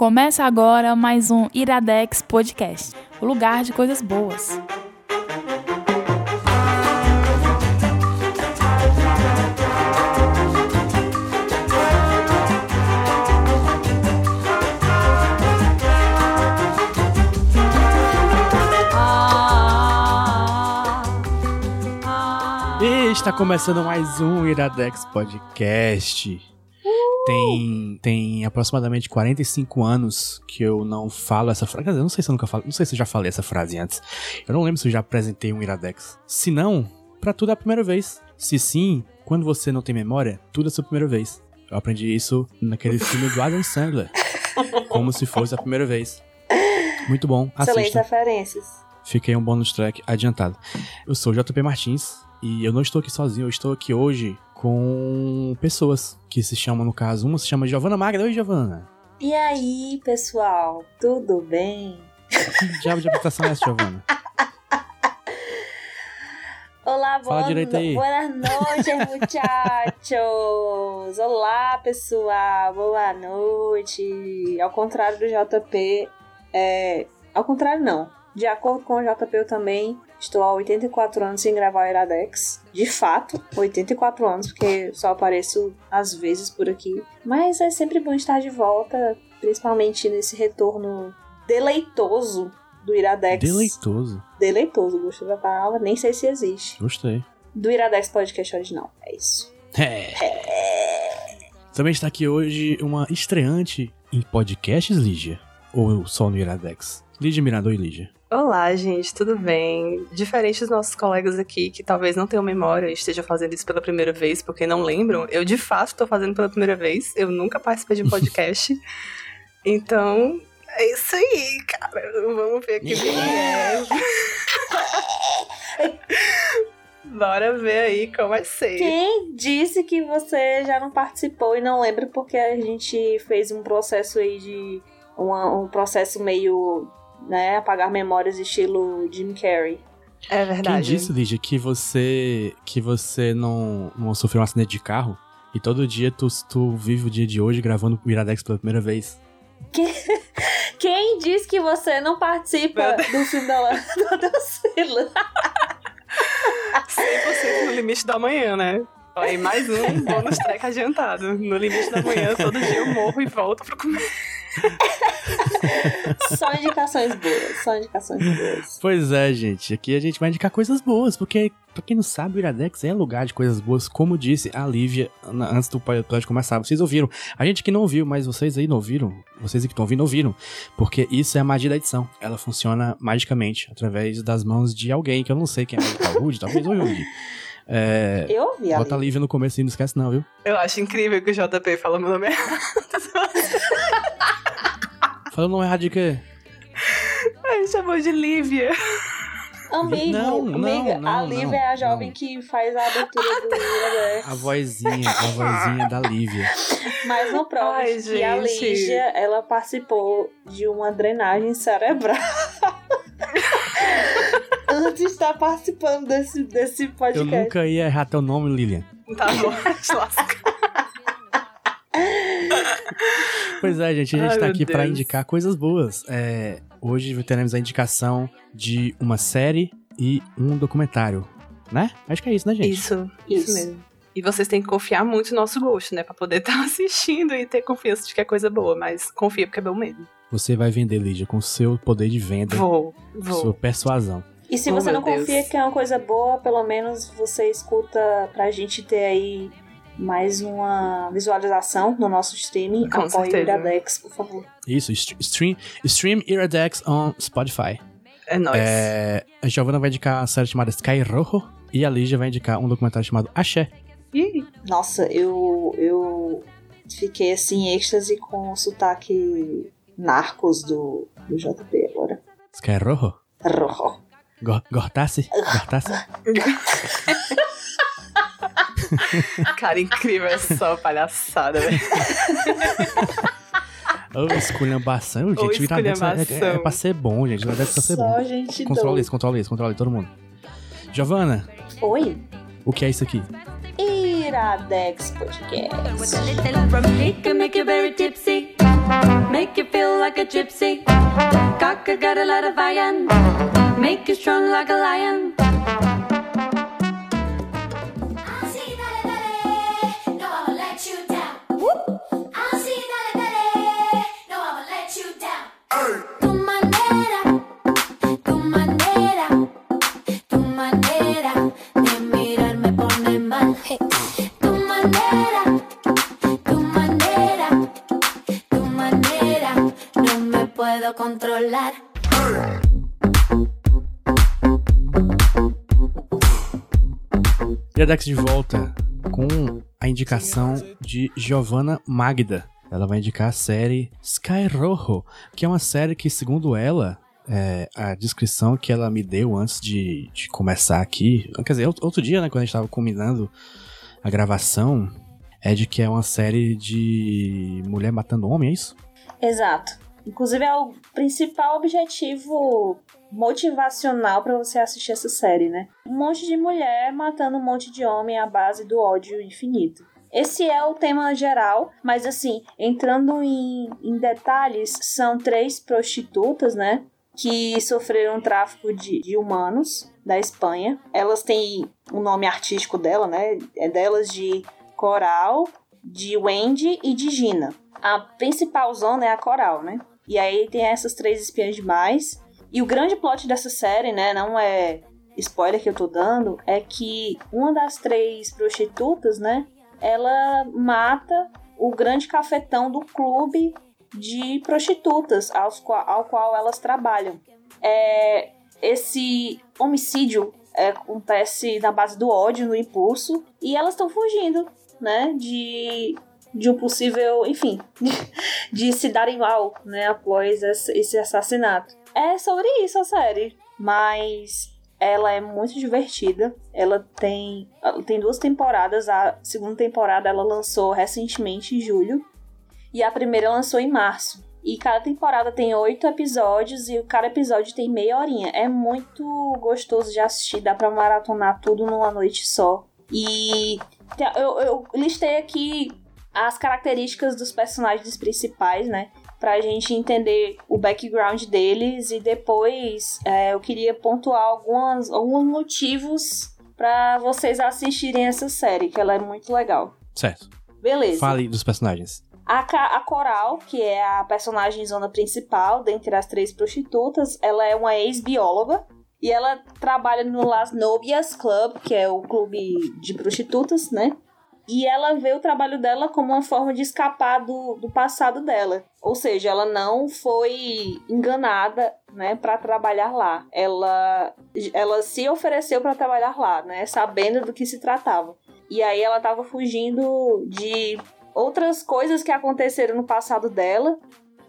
[0.00, 4.58] Começa agora mais um Iradex Podcast, o lugar de coisas boas.
[23.12, 26.49] Está começando mais um Iradex Podcast.
[27.26, 31.84] Tem, tem aproximadamente 45 anos que eu não falo essa frase.
[31.84, 32.64] Quer dizer, eu não sei se eu nunca falo.
[32.64, 34.00] Não sei se eu já falei essa frase antes.
[34.48, 36.18] Eu não lembro se eu já apresentei um Iradex.
[36.26, 36.88] Se não,
[37.20, 38.22] pra tudo é a primeira vez.
[38.38, 41.42] Se sim, quando você não tem memória, tudo é a sua primeira vez.
[41.70, 44.10] Eu aprendi isso naquele filme do Adam Sandler.
[44.88, 46.22] Como se fosse a primeira vez.
[47.08, 47.50] Muito bom.
[47.58, 48.64] Excelentes referências.
[49.04, 50.56] Fiquei um bônus track adiantado.
[51.06, 54.38] Eu sou o JP Martins e eu não estou aqui sozinho, eu estou aqui hoje
[54.60, 58.24] com pessoas que se chamam, no caso, uma se chama Giovana Magra.
[58.24, 58.86] Oi, Giovana.
[59.18, 61.98] E aí, pessoal, tudo bem?
[62.28, 64.04] Que diabo de apresentação é essa, Giovana?
[66.84, 67.94] Olá, Fala boa direito aí.
[67.94, 70.18] Buenas noches, muchachos!
[71.18, 74.60] Olá, pessoal, boa noite!
[74.60, 76.08] Ao contrário do JP,
[76.52, 77.06] é...
[77.32, 78.10] Ao contrário, não.
[78.34, 82.60] De acordo com o JP, eu também estou há 84 anos sem gravar o Iradex.
[82.72, 87.02] De fato, 84 anos, porque só apareço às vezes por aqui.
[87.24, 91.14] Mas é sempre bom estar de volta, principalmente nesse retorno
[91.46, 92.52] deleitoso
[92.84, 93.42] do Iradex.
[93.42, 94.22] Deleitoso.
[94.38, 96.80] Deleitoso, gostei da palavra, nem sei se existe.
[96.80, 97.24] Gostei.
[97.54, 99.52] Do Iradex Podcast original, é isso.
[99.78, 100.14] É.
[101.74, 105.40] Também está aqui hoje uma estreante em podcasts, Lígia.
[105.72, 107.04] Ou só no Iradex?
[107.20, 108.10] Lígia Mirador e Lígia.
[108.30, 110.06] Olá, gente, tudo bem?
[110.12, 113.80] Diferente dos nossos colegas aqui, que talvez não tenham memória e estejam fazendo isso pela
[113.80, 117.12] primeira vez, porque não lembram, eu de fato estou fazendo pela primeira vez.
[117.16, 118.72] Eu nunca participei de um podcast.
[119.66, 122.12] então, é isso aí, cara.
[122.22, 123.82] Vamos ver aqui é.
[127.02, 128.78] Bora ver aí como vai ser.
[128.78, 133.64] Quem disse que você já não participou e não lembra porque a gente fez um
[133.64, 134.80] processo aí de.
[135.18, 136.88] uma- um processo meio.
[137.28, 137.56] Né?
[137.56, 139.80] Apagar memórias estilo Jim Carrey.
[140.28, 140.86] É Quem verdade.
[140.86, 145.16] disse, Lígia, que você que você não, não sofreu um acidente de carro
[145.54, 148.80] e todo dia tu, tu vive o dia de hoje gravando o Iradex pela primeira
[148.80, 149.18] vez?
[150.78, 155.10] Quem disse que você não participa do filme da, do Adocila?
[156.88, 158.82] 100% no limite da manhã, né?
[159.16, 161.34] Olha aí, mais um bônus track adiantado.
[161.34, 164.02] No limite da manhã, todo dia eu morro e volto pra comer.
[166.36, 168.78] Só indicações boas, só indicações boas.
[168.80, 169.74] Pois é, gente.
[169.74, 172.92] Aqui a gente vai indicar coisas boas, porque, pra quem não sabe, o Iradex é
[172.92, 176.58] lugar de coisas boas, como disse a Lívia na- antes do episódio começar.
[176.58, 177.08] Vocês ouviram.
[177.36, 180.34] A gente que não ouviu, mas vocês aí não ouviram, vocês que estão ouvindo, ouviram.
[180.76, 182.08] Porque isso é a magia da edição.
[182.20, 186.22] Ela funciona magicamente, através das mãos de alguém, que eu não sei quem é o
[186.22, 187.04] Rude, talvez o Rude.
[187.72, 190.24] É, Eu ouvi a bota a Lívia no começo e não esquece não, viu?
[190.44, 192.58] Eu acho incrível que o JP fala meu nome errado.
[195.32, 196.18] Falando não errado de quê?
[197.44, 198.72] Ele chamou de Lívia.
[199.70, 202.14] Amigo, Não, não, amiga, não, a Lívia não, é a jovem não.
[202.14, 204.28] que faz a abertura do Iradex.
[204.28, 206.50] A vozinha, a vozinha da Lívia.
[207.06, 208.36] Mas não prova Ai, que a.
[208.36, 212.16] Lígia, ela participou de uma drenagem cerebral.
[214.68, 217.30] Antes de estar participando desse, desse Eu podcast.
[217.30, 218.84] nunca ia errar teu nome, Lilian.
[219.16, 220.36] Tá bom, te lasca.
[223.60, 224.90] Pois é, gente, a gente Ai, tá aqui pra Deus.
[224.90, 226.02] indicar coisas boas.
[226.08, 231.26] É, hoje teremos a indicação de uma série e um documentário,
[231.70, 231.90] né?
[232.08, 232.70] Acho que é isso, né, gente?
[232.70, 233.54] Isso, isso, Isso.
[233.54, 233.84] mesmo.
[234.16, 236.02] E vocês têm que confiar muito no nosso gosto, né?
[236.02, 238.74] Pra poder estar assistindo e ter confiança de que é coisa boa.
[238.74, 240.04] Mas confia porque é bom mesmo.
[240.32, 243.54] Você vai vender, Lídia, com o seu poder de venda, Vou, sua vou.
[243.54, 244.22] persuasão.
[244.50, 245.20] E se Oh, você não meu Deus.
[245.26, 248.00] confia que é uma coisa boa, pelo menos você escuta
[248.32, 249.50] pra gente ter aí
[250.00, 252.88] mais uma visualização no nosso streaming.
[252.88, 253.38] Com Apoie o certeza.
[253.42, 254.44] Iradex, por favor.
[254.66, 257.78] Isso, st- stream, stream Iradex on Spotify.
[258.26, 258.56] É nóis.
[258.60, 261.42] É, a Giovanna vai indicar a série chamada Sky Rojo
[261.72, 263.70] e a Lígia vai indicar um documentário chamado Axé.
[264.14, 266.44] Ih, Nossa, eu, eu
[266.88, 272.20] fiquei assim, em êxtase com o sotaque narcos do, do JP agora.
[272.54, 273.14] Sky Rojo?
[273.44, 274.00] Rojo.
[274.42, 275.28] Go- Gortasse?
[275.32, 275.92] Gortasse?
[279.56, 280.28] cara, incrível.
[280.28, 281.80] É só palhaçada, velho.
[284.14, 285.38] Ô, esculhambação, gente.
[285.40, 286.62] Ô, o Iradex é, é, é esculhambação.
[286.62, 287.46] pra ser bom, gente.
[287.46, 288.14] O Iradex é pra ser bom.
[288.14, 289.00] Só gente Controla doida.
[289.00, 290.08] isso, controla isso, controla isso, todo mundo.
[290.92, 291.48] Giovana,
[291.80, 292.18] Oi?
[292.64, 293.22] o que é isso aqui?
[294.30, 295.74] Iradex Podcast.
[299.30, 300.84] Make you feel like a gypsy.
[301.58, 303.06] Cocker got a lot of iron.
[303.80, 305.89] Make you strong like a lion.
[337.80, 338.74] Iradex de volta
[339.10, 339.49] com
[339.90, 342.48] indicação de Giovanna Magda.
[342.70, 345.04] Ela vai indicar a série Sky Rojo,
[345.34, 346.98] que é uma série que, segundo ela,
[347.28, 352.00] é, a descrição que ela me deu antes de, de começar aqui, quer dizer, outro
[352.00, 353.30] dia, né, quando a gente tava combinando
[354.02, 354.88] a gravação,
[355.42, 358.76] é de que é uma série de mulher matando homem, é isso?
[359.20, 359.78] Exato.
[360.06, 362.78] Inclusive é o principal objetivo
[363.10, 365.68] motivacional pra você assistir essa série, né?
[365.86, 369.84] Um monte de mulher matando um monte de homem à base do ódio infinito.
[370.12, 376.84] Esse é o tema geral, mas assim, entrando em, em detalhes, são três prostitutas, né?
[377.16, 380.80] Que sofreram tráfico de, de humanos da Espanha.
[380.92, 383.38] Elas têm o nome artístico dela, né?
[383.56, 384.42] É delas de
[384.74, 385.46] Coral,
[385.84, 387.54] de Wendy e de Gina.
[387.80, 389.78] A principal zona é a Coral, né?
[390.10, 392.20] E aí tem essas três espiãs demais.
[392.52, 394.80] E o grande plot dessa série, né, não é
[395.16, 399.46] spoiler que eu tô dando, é que uma das três prostitutas, né,
[399.80, 403.54] ela mata o grande cafetão do clube
[403.94, 407.20] de prostitutas aos ao qual elas trabalham.
[407.62, 408.30] É,
[408.60, 414.48] esse homicídio é, acontece na base do ódio, no impulso, e elas estão fugindo,
[414.80, 415.94] né, de,
[416.34, 417.60] de um possível, enfim,
[418.52, 421.76] de se darem mal, né, após esse assassinato.
[421.94, 424.50] É sobre isso a série, mas
[424.80, 426.34] ela é muito divertida.
[426.52, 428.88] Ela tem, ela tem duas temporadas.
[428.88, 432.04] A segunda temporada ela lançou recentemente em julho
[432.72, 434.24] e a primeira lançou em março.
[434.42, 438.30] E cada temporada tem oito episódios e cada episódio tem meia horinha.
[438.30, 439.04] É muito
[439.38, 442.64] gostoso de assistir, dá pra maratonar tudo numa noite só.
[442.90, 443.58] E
[444.16, 445.70] eu, eu listei aqui
[446.12, 448.90] as características dos personagens principais, né?
[449.18, 456.36] Pra gente entender o background deles e depois é, eu queria pontuar algumas, alguns motivos
[456.56, 459.74] pra vocês assistirem essa série, que ela é muito legal.
[459.94, 460.28] Certo.
[460.60, 461.00] Beleza.
[461.00, 462.02] Fale dos personagens.
[462.26, 462.40] A,
[462.76, 467.74] a Coral, que é a personagem zona principal dentre as três prostitutas, ela é uma
[467.74, 468.64] ex-bióloga
[469.02, 473.96] e ela trabalha no Las Novias Club, que é o clube de prostitutas, né?
[474.52, 478.64] E ela vê o trabalho dela como uma forma de escapar do, do passado dela.
[478.82, 483.28] Ou seja, ela não foi enganada, né, para trabalhar lá.
[483.30, 484.12] Ela,
[484.52, 488.16] ela se ofereceu para trabalhar lá, né, sabendo do que se tratava.
[488.50, 490.76] E aí ela tava fugindo de
[491.14, 493.78] outras coisas que aconteceram no passado dela.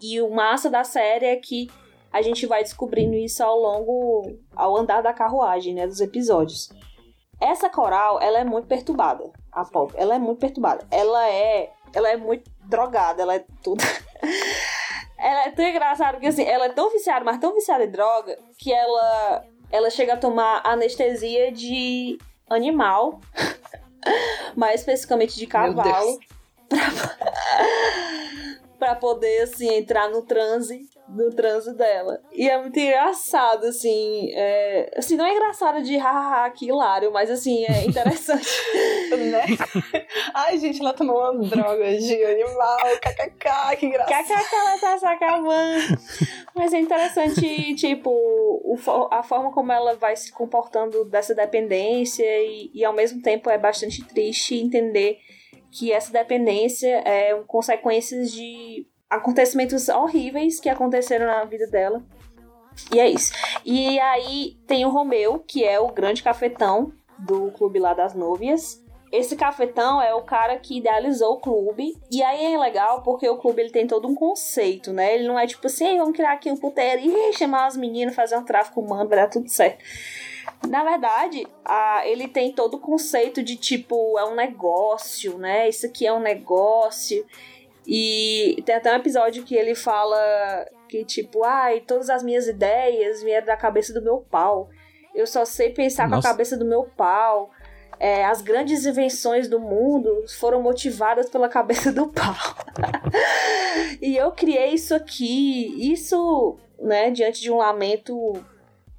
[0.00, 1.68] E o massa da série é que
[2.12, 6.68] a gente vai descobrindo isso ao longo, ao andar da carruagem, né, dos episódios.
[7.40, 9.92] Essa coral, ela é muito perturbada, a Pop.
[9.96, 10.86] Ela é muito perturbada.
[10.90, 13.82] Ela é, ela é muito drogada, ela é tudo.
[15.18, 18.38] ela é tão engraçada que assim, ela é tão viciada, mas tão viciada em droga
[18.58, 23.18] que ela ela chega a tomar anestesia de animal,
[24.54, 26.20] mais especificamente de cavalo,
[28.78, 32.20] pra poder, assim, entrar no transe, no transe dela.
[32.32, 34.90] E é muito engraçado, assim, é...
[34.96, 38.48] assim, não é engraçado de hahaha, que hilário, mas, assim, é interessante.
[39.10, 39.44] né?
[40.34, 44.24] Ai, gente, ela tomou uma droga de animal, kkk, que engraçado.
[44.24, 45.98] KKK, ela tá se acabando.
[46.54, 48.76] Mas é interessante, tipo, o
[49.10, 53.58] a forma como ela vai se comportando dessa dependência e, e ao mesmo tempo é
[53.58, 55.18] bastante triste entender
[55.70, 62.02] que essa dependência é um consequências de acontecimentos horríveis que aconteceram na vida dela.
[62.92, 63.32] E é isso.
[63.64, 68.82] E aí tem o Romeu, que é o grande cafetão do clube lá das Núvias.
[69.12, 71.94] Esse cafetão é o cara que idealizou o clube.
[72.10, 75.14] E aí é legal porque o clube ele tem todo um conceito, né?
[75.14, 78.14] Ele não é tipo assim, "Ei, vamos criar aqui um puteiro e chamar as meninas,
[78.14, 79.84] fazer um tráfico humano, vai dar tudo certo.
[80.66, 85.68] Na verdade, a- ele tem todo o conceito de tipo, é um negócio, né?
[85.68, 87.24] Isso aqui é um negócio.
[87.86, 90.16] E tem até um episódio que ele fala
[90.88, 94.68] que, tipo, ai, todas as minhas ideias vieram da cabeça do meu pau.
[95.14, 96.28] Eu só sei pensar com Nossa.
[96.28, 97.50] a cabeça do meu pau.
[97.98, 102.34] é, as grandes invenções do mundo foram motivadas pela cabeça do pau.
[104.02, 108.32] e eu criei isso aqui, isso, né, diante de um lamento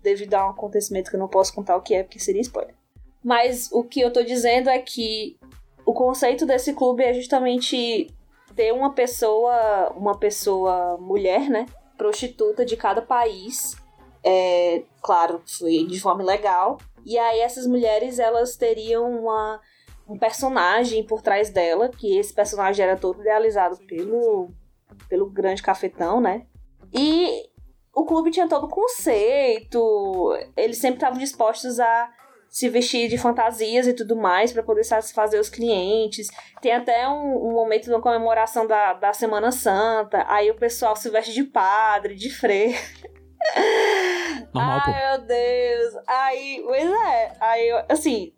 [0.02, 2.76] devido a um acontecimento que eu não posso contar o que é, porque seria spoiler.
[3.24, 5.38] Mas o que eu tô dizendo é que
[5.86, 8.08] o conceito desse clube é justamente
[8.56, 11.66] ter uma pessoa, uma pessoa mulher, né,
[11.98, 13.76] prostituta de cada país.
[14.24, 16.78] É, claro, foi de forma legal.
[17.06, 19.60] E aí essas mulheres, elas teriam uma,
[20.08, 24.50] um personagem por trás dela, que esse personagem era todo idealizado pelo,
[25.10, 26.46] pelo grande cafetão, né?
[26.94, 27.50] E
[27.94, 32.12] o clube tinha todo o conceito, eles sempre estavam dispostos a
[32.54, 36.28] se vestir de fantasias e tudo mais para poder satisfazer os clientes.
[36.62, 41.10] Tem até um, um momento de comemoração da, da Semana Santa, aí o pessoal se
[41.10, 42.78] veste de padre, de freio.
[44.54, 44.92] Normal, pô.
[44.92, 46.04] Ai, meu Deus.
[46.06, 47.32] Aí, pois é.
[47.40, 48.32] Aí, assim,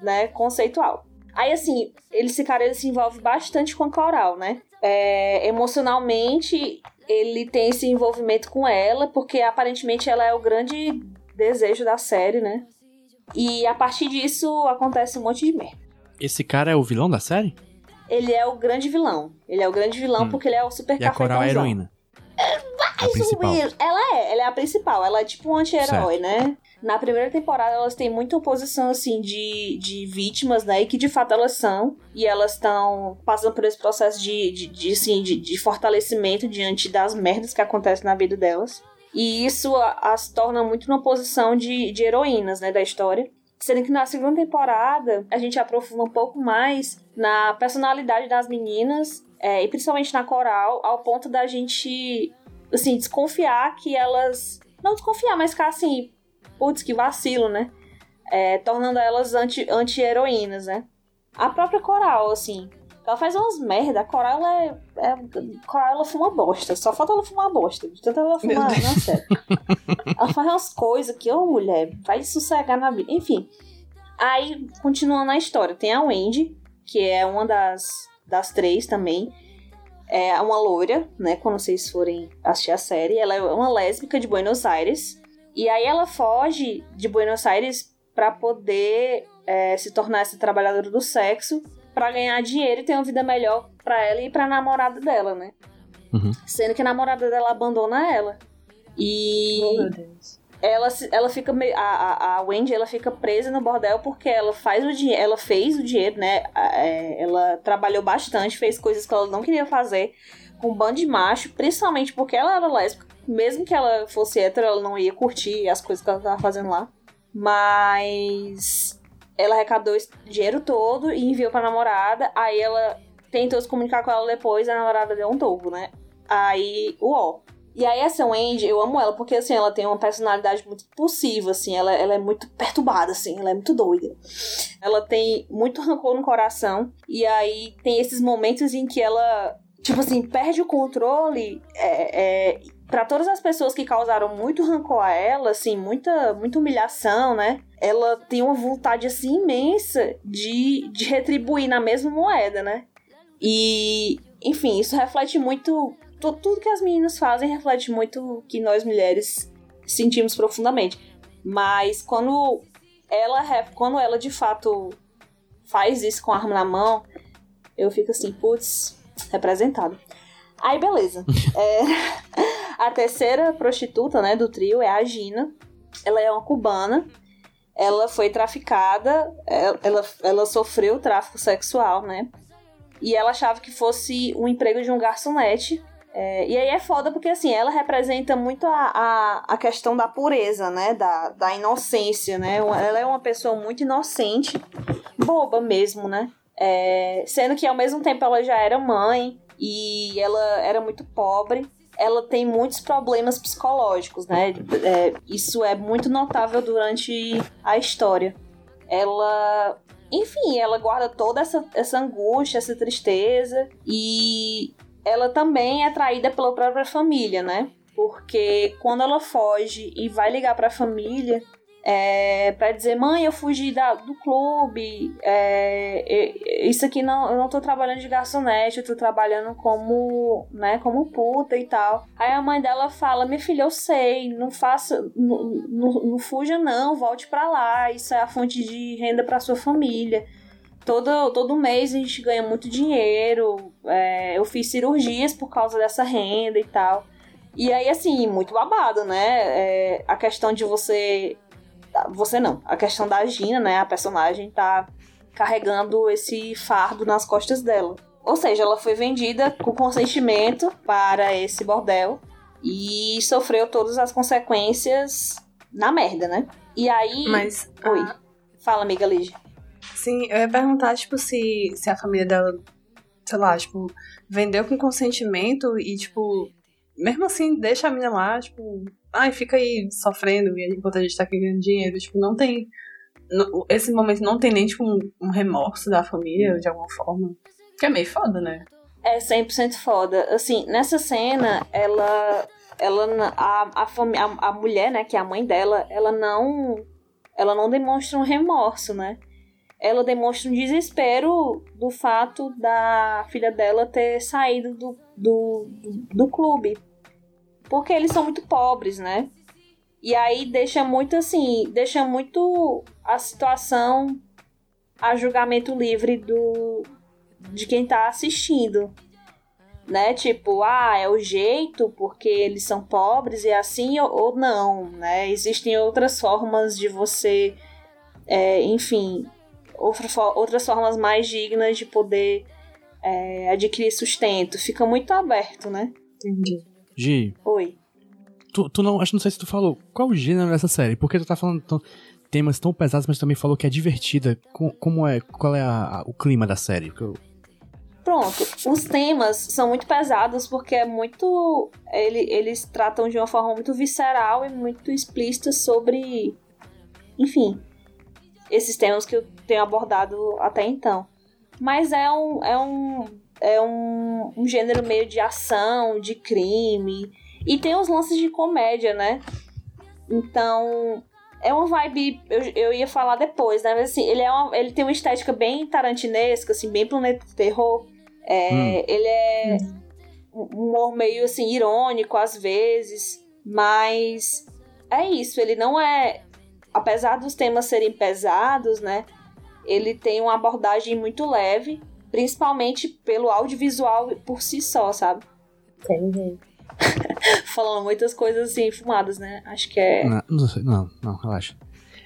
[0.00, 1.04] né, conceitual.
[1.34, 4.62] Aí, assim, esse cara ele se envolve bastante com a coral, né?
[4.80, 11.02] É, emocionalmente, ele tem esse envolvimento com ela, porque aparentemente ela é o grande
[11.36, 12.66] desejo da série, né?
[13.34, 15.76] E a partir disso acontece um monte de merda.
[16.20, 17.54] Esse cara é o vilão da série?
[18.08, 19.32] Ele é o grande vilão.
[19.48, 20.28] Ele é o grande vilão Hum.
[20.28, 21.90] porque ele é o super E a Coral é a heroína.
[22.38, 23.50] A Mais principal.
[23.50, 23.74] ou menos.
[23.78, 25.04] Ela é, ela é a principal.
[25.04, 26.56] Ela é tipo um anti-herói, né?
[26.82, 30.82] Na primeira temporada, elas têm muita oposição, assim, de, de vítimas, né?
[30.82, 31.96] E que de fato elas são.
[32.14, 36.88] E elas estão passando por esse processo de, de, de, assim, de, de fortalecimento diante
[36.88, 38.82] das merdas que acontecem na vida delas.
[39.14, 42.72] E isso as torna muito numa posição de, de heroínas, né?
[42.72, 43.30] Da história.
[43.60, 49.24] Sendo que na segunda temporada, a gente aprofunda um pouco mais na personalidade das meninas,
[49.38, 52.34] é, e principalmente na coral, ao ponto da gente,
[52.72, 54.58] assim, desconfiar que elas.
[54.82, 56.12] Não desconfiar, mas ficar assim,
[56.58, 57.70] putz, que vacilo, né?
[58.32, 60.84] É, tornando elas anti- anti-heroínas, né?
[61.36, 62.68] A própria coral, assim.
[63.06, 64.00] Ela faz umas merda.
[64.00, 65.16] A coral, é, é.
[65.66, 66.76] Coral, ela fuma bosta.
[66.76, 67.88] Só falta ela fumar bosta.
[67.88, 69.24] De tanto ela fumar, não, sério.
[70.16, 73.10] ela faz umas coisas que, ô mulher, vai sossegar na vida.
[73.10, 73.48] Enfim.
[74.18, 76.56] Aí, continuando a história, tem a Wendy,
[76.86, 77.88] que é uma das,
[78.26, 79.32] das três também.
[80.08, 81.36] É uma loira, né?
[81.36, 83.18] Quando vocês forem assistir a série.
[83.18, 85.20] Ela é uma lésbica de Buenos Aires.
[85.56, 91.00] E aí ela foge de Buenos Aires pra poder é, se tornar essa trabalhadora do
[91.00, 91.62] sexo,
[91.94, 95.52] pra ganhar dinheiro e ter uma vida melhor pra ela e pra namorada dela, né?
[96.12, 96.30] Uhum.
[96.46, 98.38] Sendo que a namorada dela abandona ela.
[98.96, 100.40] E Oh, meu Deus.
[100.60, 104.84] ela, ela fica meio, a, a, Wendy ela fica presa no bordel porque ela faz
[104.84, 106.44] o dinheiro, ela fez o dinheiro, né?
[106.54, 110.12] É, ela trabalhou bastante, fez coisas que ela não queria fazer
[110.60, 113.06] com um bando de macho, principalmente porque ela era lésbica.
[113.26, 116.68] Mesmo que ela fosse hétero, ela não ia curtir as coisas que ela tava fazendo
[116.68, 116.88] lá.
[117.34, 119.00] Mas
[119.36, 122.30] ela arrecadou esse dinheiro todo e enviou pra namorada.
[122.34, 122.98] Aí ela
[123.30, 125.90] tentou se comunicar com ela depois, a namorada deu um tobo, né?
[126.28, 127.40] Aí, uó.
[127.74, 131.52] E aí essa Wendy, eu amo ela, porque assim, ela tem uma personalidade muito impulsiva,
[131.52, 134.14] assim, ela, ela é muito perturbada, assim, ela é muito doida.
[134.80, 140.00] Ela tem muito rancor no coração, e aí tem esses momentos em que ela, tipo
[140.00, 145.10] assim, perde o controle é, é, para todas as pessoas que causaram muito rancor a
[145.10, 147.62] ela, assim, muita, muita humilhação, né?
[147.82, 152.84] Ela tem uma vontade, assim, imensa de, de retribuir na mesma moeda, né?
[153.40, 158.60] E, enfim, isso reflete muito tu- tudo que as meninas fazem reflete muito o que
[158.60, 159.52] nós mulheres
[159.84, 160.96] sentimos profundamente.
[161.44, 162.62] Mas quando
[163.10, 163.42] ela,
[163.74, 164.90] quando ela de fato
[165.64, 167.02] faz isso com a arma na mão,
[167.76, 168.96] eu fico assim, putz,
[169.32, 169.98] representado.
[170.60, 171.26] Aí, beleza.
[171.56, 171.80] É,
[172.78, 175.52] a terceira prostituta, né, do trio é a Gina.
[176.04, 177.06] Ela é uma cubana.
[177.74, 182.28] Ela foi traficada, ela, ela, ela sofreu tráfico sexual, né?
[183.00, 185.82] E ela achava que fosse um emprego de um garçonete.
[186.14, 190.06] É, e aí é foda porque, assim, ela representa muito a, a, a questão da
[190.06, 190.94] pureza, né?
[190.94, 192.56] Da, da inocência, né?
[192.58, 194.62] Ela é uma pessoa muito inocente,
[195.18, 196.30] boba mesmo, né?
[196.58, 201.68] É, sendo que, ao mesmo tempo, ela já era mãe e ela era muito pobre.
[202.02, 204.52] Ela tem muitos problemas psicológicos, né?
[204.82, 208.34] É, isso é muito notável durante a história.
[208.88, 209.78] Ela
[210.12, 216.54] enfim, ela guarda toda essa, essa angústia, essa tristeza e ela também é traída pela
[216.54, 217.70] própria família, né?
[217.96, 221.42] Porque quando ela foge e vai ligar pra família,
[221.84, 227.48] é, para dizer, mãe, eu fugi da, do clube, é, isso aqui não, eu não
[227.48, 232.06] tô trabalhando de garçonete, eu tô trabalhando como, né, como puta e tal.
[232.16, 236.56] Aí a mãe dela fala, minha filha, eu sei, não faça, não, não, não fuja
[236.56, 240.24] não, volte pra lá, isso é a fonte de renda pra sua família.
[240.84, 246.04] Todo, todo mês a gente ganha muito dinheiro, é, eu fiz cirurgias por causa dessa
[246.04, 247.06] renda e tal.
[247.56, 249.26] E aí, assim, muito babado, né?
[249.28, 251.36] É, a questão de você
[252.10, 252.60] você não.
[252.64, 253.78] A questão da Gina, né?
[253.78, 254.88] A personagem tá
[255.34, 257.96] carregando esse fardo nas costas dela.
[258.24, 262.20] Ou seja, ela foi vendida com consentimento para esse bordel
[262.62, 265.36] e sofreu todas as consequências
[265.72, 266.46] na merda, né?
[266.76, 267.26] E aí.
[267.28, 267.70] Mas.
[267.84, 267.98] Oi.
[268.00, 268.16] ah,
[268.60, 269.36] Fala, amiga Lígia.
[269.96, 272.52] sim, eu ia perguntar, tipo, se, se a família dela,
[273.26, 273.88] sei lá, tipo,
[274.28, 276.48] vendeu com consentimento e, tipo,
[276.96, 281.16] mesmo assim, deixa a menina lá, tipo, ai, fica aí sofrendo e enquanto a gente
[281.16, 281.98] tá aqui ganhando dinheiro.
[281.98, 282.68] Tipo, não tem.
[283.30, 287.34] no- esse momento não tem nem, tipo, um, um remorso da família, de alguma forma.
[287.78, 288.64] Que é meio foda, né?
[289.04, 290.24] É 100% foda.
[290.34, 292.46] Assim, nessa cena, ela.
[292.78, 296.76] Ela, a, a, a, a mulher, né, que é a mãe dela, ela não.
[297.36, 299.18] Ela não demonstra um remorso, né?
[299.80, 306.28] Ela demonstra um desespero do fato da filha dela ter saído do, do, do, do
[306.28, 306.76] clube.
[307.72, 309.30] Porque eles são muito pobres, né?
[310.02, 314.20] E aí deixa muito assim, deixa muito a situação
[315.00, 316.82] a julgamento livre do,
[317.50, 318.92] de quem tá assistindo.
[319.88, 320.12] Né?
[320.12, 324.90] Tipo, ah, é o jeito porque eles são pobres e é assim ou, ou não,
[324.90, 325.30] né?
[325.30, 327.54] Existem outras formas de você,
[328.26, 329.24] é, enfim,
[329.78, 332.44] outras formas mais dignas de poder
[333.02, 334.58] é, adquirir sustento.
[334.58, 335.90] Fica muito aberto, né?
[336.16, 336.70] Entendi.
[336.96, 337.76] Gi, Oi.
[338.52, 339.00] tu, tu não.
[339.00, 339.78] Acho que não sei se tu falou.
[339.92, 340.96] Qual o gênero dessa série?
[340.96, 341.80] Porque tu tá falando tão-
[342.30, 344.38] temas tão pesados, mas também falou que é divertida.
[344.52, 345.20] Co- Como é.
[345.20, 346.92] Qual é a- a- o clima da série?
[347.00, 347.14] Eu-
[348.04, 351.70] Pronto, os temas são muito pesados porque é muito.
[351.92, 356.36] ele- eles tratam de uma forma muito visceral e muito explícita sobre.
[357.18, 357.60] Enfim,
[358.50, 361.06] esses temas que eu tenho abordado até então.
[361.60, 362.42] Mas é um.
[362.44, 363.04] É um,
[363.42, 367.10] é um, um gênero meio de ação, de crime.
[367.46, 369.20] E tem os lances de comédia, né?
[370.08, 371.02] Então.
[371.44, 372.20] É uma vibe.
[372.30, 373.74] Eu, eu ia falar depois, né?
[373.74, 377.34] Mas assim, ele, é uma- ele tem uma estética bem tarantinesca, assim, bem planeta do
[377.34, 377.84] terror.
[378.24, 378.84] É, Hum.
[378.86, 379.58] Ele é
[380.32, 383.26] um humor meio assim, irônico às vezes.
[383.44, 384.46] Mas
[384.88, 386.22] é isso, ele não é.
[386.72, 389.04] Apesar dos temas serem pesados, né?
[389.66, 391.80] Ele tem uma abordagem muito leve,
[392.12, 395.24] principalmente pelo audiovisual por si só, sabe?
[395.82, 396.38] Entendi.
[397.46, 399.42] Falando muitas coisas assim, fumadas, né?
[399.46, 400.04] Acho que é.
[400.04, 401.56] Não, não, sei, não, não, relaxa.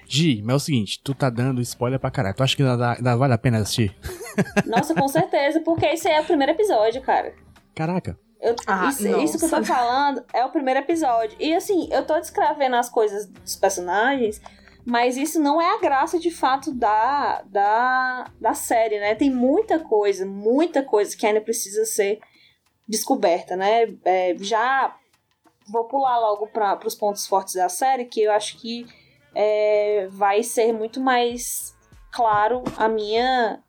[0.07, 2.35] Gi, mas é o seguinte, tu tá dando spoiler pra caralho.
[2.35, 3.95] Tu acha que ainda, vale a pena assistir?
[4.65, 7.33] Nossa, com certeza, porque esse é o primeiro episódio, cara.
[7.75, 8.17] Caraca.
[8.39, 11.35] Eu- Ah, isso, isso que eu tô falando é o primeiro episódio.
[11.39, 14.39] E assim, eu tô descrevendo as coisas dos personagens,
[14.87, 19.15] mas isso não é a graça de fato da, da, da série, né?
[19.15, 22.21] Tem muita coisa, muita coisa que ainda precisa ser
[22.87, 23.93] descoberta, né?
[24.05, 24.95] É, já
[25.67, 28.85] vou pular logo para os pontos fortes da série, que eu acho que
[29.35, 31.75] é, vai ser muito mais
[32.09, 33.61] claro a minha,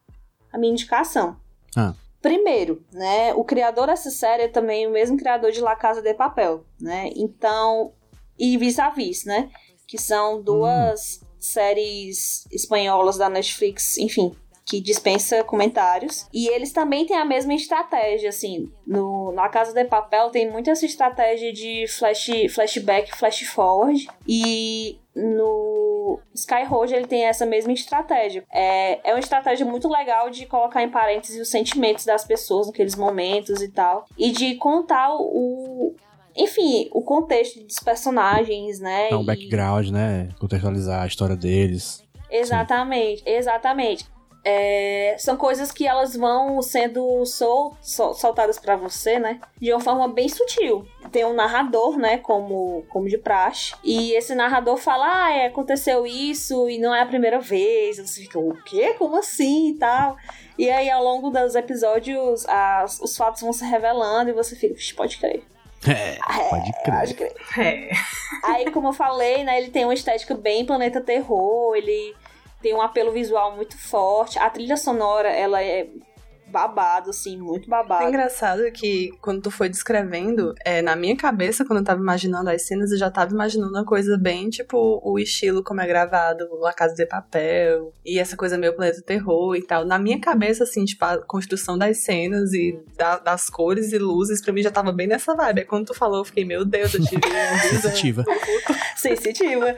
[0.52, 1.36] a minha indicação.
[1.76, 1.94] Ah.
[2.22, 6.14] Primeiro, né, o criador dessa série é também o mesmo criador de La Casa de
[6.14, 7.10] Papel, né?
[7.16, 7.92] Então,
[8.38, 9.50] e Vis-a-Vis, né?
[9.88, 14.36] Que são duas séries espanholas da Netflix, enfim,
[14.68, 16.26] que dispensa comentários.
[16.32, 18.70] E eles também têm a mesma estratégia, assim.
[18.86, 24.06] No, na Casa de Papel tem muito essa estratégia de flash, flashback, flash forward.
[24.26, 28.44] E no Sky Road ele tem essa mesma estratégia.
[28.52, 32.94] É, é uma estratégia muito legal de colocar em parênteses os sentimentos das pessoas naqueles
[32.94, 34.04] momentos e tal.
[34.18, 35.94] E de contar o.
[36.38, 39.08] Enfim, o contexto dos personagens, né?
[39.10, 40.28] Dá um E- background, né?
[40.38, 42.02] Contextualizar a história deles.
[42.30, 44.06] Exatamente, exatamente.
[44.44, 49.40] É, são coisas que elas vão sendo sol, sol- soltadas pra você, né?
[49.60, 50.86] De uma forma bem sutil.
[51.10, 52.18] Tem um narrador, né?
[52.18, 53.74] Como, como de praxe.
[53.82, 57.98] E esse narrador fala: Ah, é, aconteceu isso e não é a primeira vez.
[57.98, 58.94] Você fica, o quê?
[58.94, 60.16] Como assim e tal?
[60.56, 64.74] E aí, ao longo dos episódios, as- os fatos vão se revelando e você fica,
[64.74, 65.42] "Ixi, pode crer.
[65.86, 66.18] É,
[66.50, 67.34] pode Pode crer.
[67.34, 67.34] crer.
[67.58, 67.90] É.
[68.44, 72.14] Aí, como eu falei, né, ele tem uma estética bem planeta terror, ele
[72.60, 74.38] tem um apelo visual muito forte.
[74.38, 75.86] A trilha sonora, ela é
[76.50, 78.04] babado, assim, muito É babado.
[78.08, 82.62] engraçado que quando tu foi descrevendo, é, na minha cabeça, quando eu tava imaginando as
[82.66, 86.72] cenas, eu já tava imaginando uma coisa bem tipo o estilo como é gravado, La
[86.72, 89.84] Casa de Papel, e essa coisa meio planeta terror e tal.
[89.84, 94.40] Na minha cabeça, assim, tipo, a construção das cenas e da- das cores e luzes,
[94.42, 95.60] pra mim já tava bem nessa vibe.
[95.60, 97.20] Aí quando tu falou, eu fiquei, meu Deus, eu tive.
[97.70, 98.24] Sensitiva.
[98.96, 99.76] Sensitiva.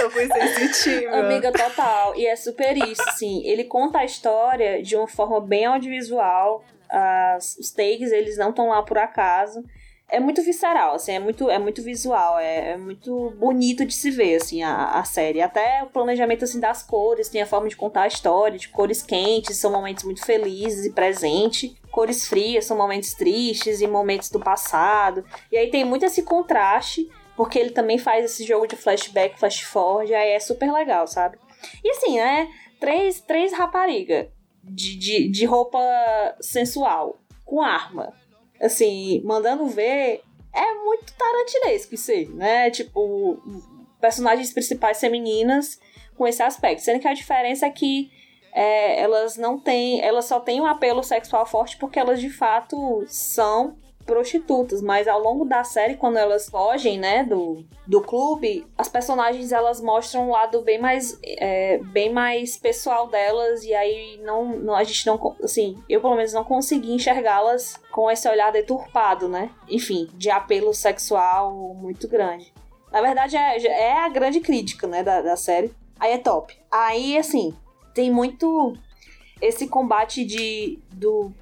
[0.00, 1.16] Eu fui sensitiva.
[1.16, 2.14] Amiga, total.
[2.16, 3.42] E é super isso, assim.
[3.46, 6.64] Ele conta a história de uma forma bem audiovisual.
[6.88, 9.64] As, os takes, eles não estão lá por acaso.
[10.08, 14.08] É muito visceral, assim, é muito, é muito visual, é, é muito bonito de se
[14.08, 15.42] ver, assim, a, a série.
[15.42, 19.02] Até o planejamento, assim, das cores, tem a forma de contar a história, de cores
[19.02, 21.74] quentes, são momentos muito felizes e presentes.
[21.90, 25.24] Cores frias são momentos tristes e momentos do passado.
[25.50, 29.62] E aí tem muito esse contraste, porque ele também faz esse jogo de flashback, flash
[29.62, 31.36] forward, aí é super legal, sabe?
[31.82, 32.48] E assim, né?
[32.78, 34.30] Três, três rapariga
[34.66, 35.78] de, de, de roupa
[36.40, 38.12] sensual, com arma.
[38.60, 42.70] Assim, mandando ver, é muito tarantinesco isso aí, né?
[42.70, 43.38] Tipo,
[44.00, 45.78] personagens principais femininas
[46.16, 46.82] com esse aspecto.
[46.82, 48.10] Sendo que a diferença é que
[48.52, 50.00] é, elas não têm.
[50.00, 53.76] Elas só têm um apelo sexual forte porque elas de fato são
[54.06, 59.52] prostitutas, mas ao longo da série, quando elas fogem, né, do, do clube, as personagens
[59.52, 64.74] elas mostram um lado bem mais, é, bem mais pessoal delas e aí não, não,
[64.74, 69.50] a gente não, assim, eu pelo menos não consegui enxergá-las com esse olhar deturpado, né,
[69.68, 72.54] enfim, de apelo sexual muito grande.
[72.92, 75.70] Na verdade, é, é a grande crítica, né, da, da série.
[75.98, 76.56] Aí é top.
[76.70, 77.54] Aí, assim,
[77.92, 78.74] tem muito
[79.40, 81.32] esse combate de, do,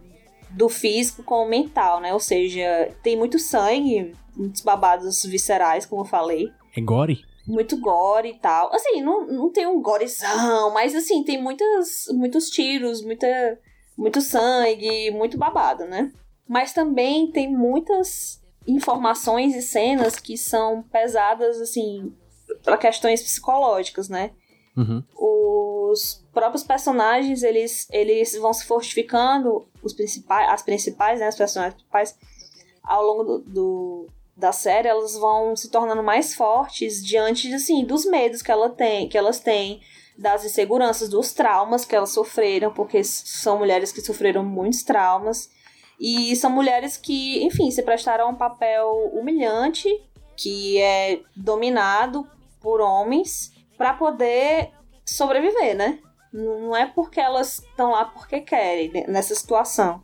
[0.55, 2.13] do físico com o mental, né?
[2.13, 6.51] Ou seja, tem muito sangue, muitos babados viscerais, como eu falei.
[6.77, 7.25] É gore?
[7.47, 8.73] Muito gore e tal.
[8.73, 13.27] Assim, não, não tem um gorezão, mas assim, tem muitas, muitos tiros, muita,
[13.97, 16.13] muito sangue, muito babado, né?
[16.49, 22.15] Mas também tem muitas informações e cenas que são pesadas, assim,
[22.63, 24.31] para questões psicológicas, né?
[24.77, 25.05] Uhum.
[25.15, 31.75] os próprios personagens eles, eles vão se fortificando os principais as principais né as personagens
[31.75, 32.17] principais
[32.83, 34.07] ao longo do, do-
[34.37, 39.09] da série elas vão se tornando mais fortes diante assim dos medos que ela tem
[39.09, 39.81] que elas têm
[40.19, 45.49] das inseguranças dos traumas que elas sofreram porque são mulheres que sofreram muitos traumas
[46.01, 49.89] e são mulheres que enfim se prestaram a um papel humilhante
[50.37, 52.27] que é dominado
[52.61, 53.54] por homens
[53.85, 54.71] para poder
[55.05, 55.99] sobreviver, né?
[56.33, 60.03] Não é porque elas estão lá porque querem né, nessa situação.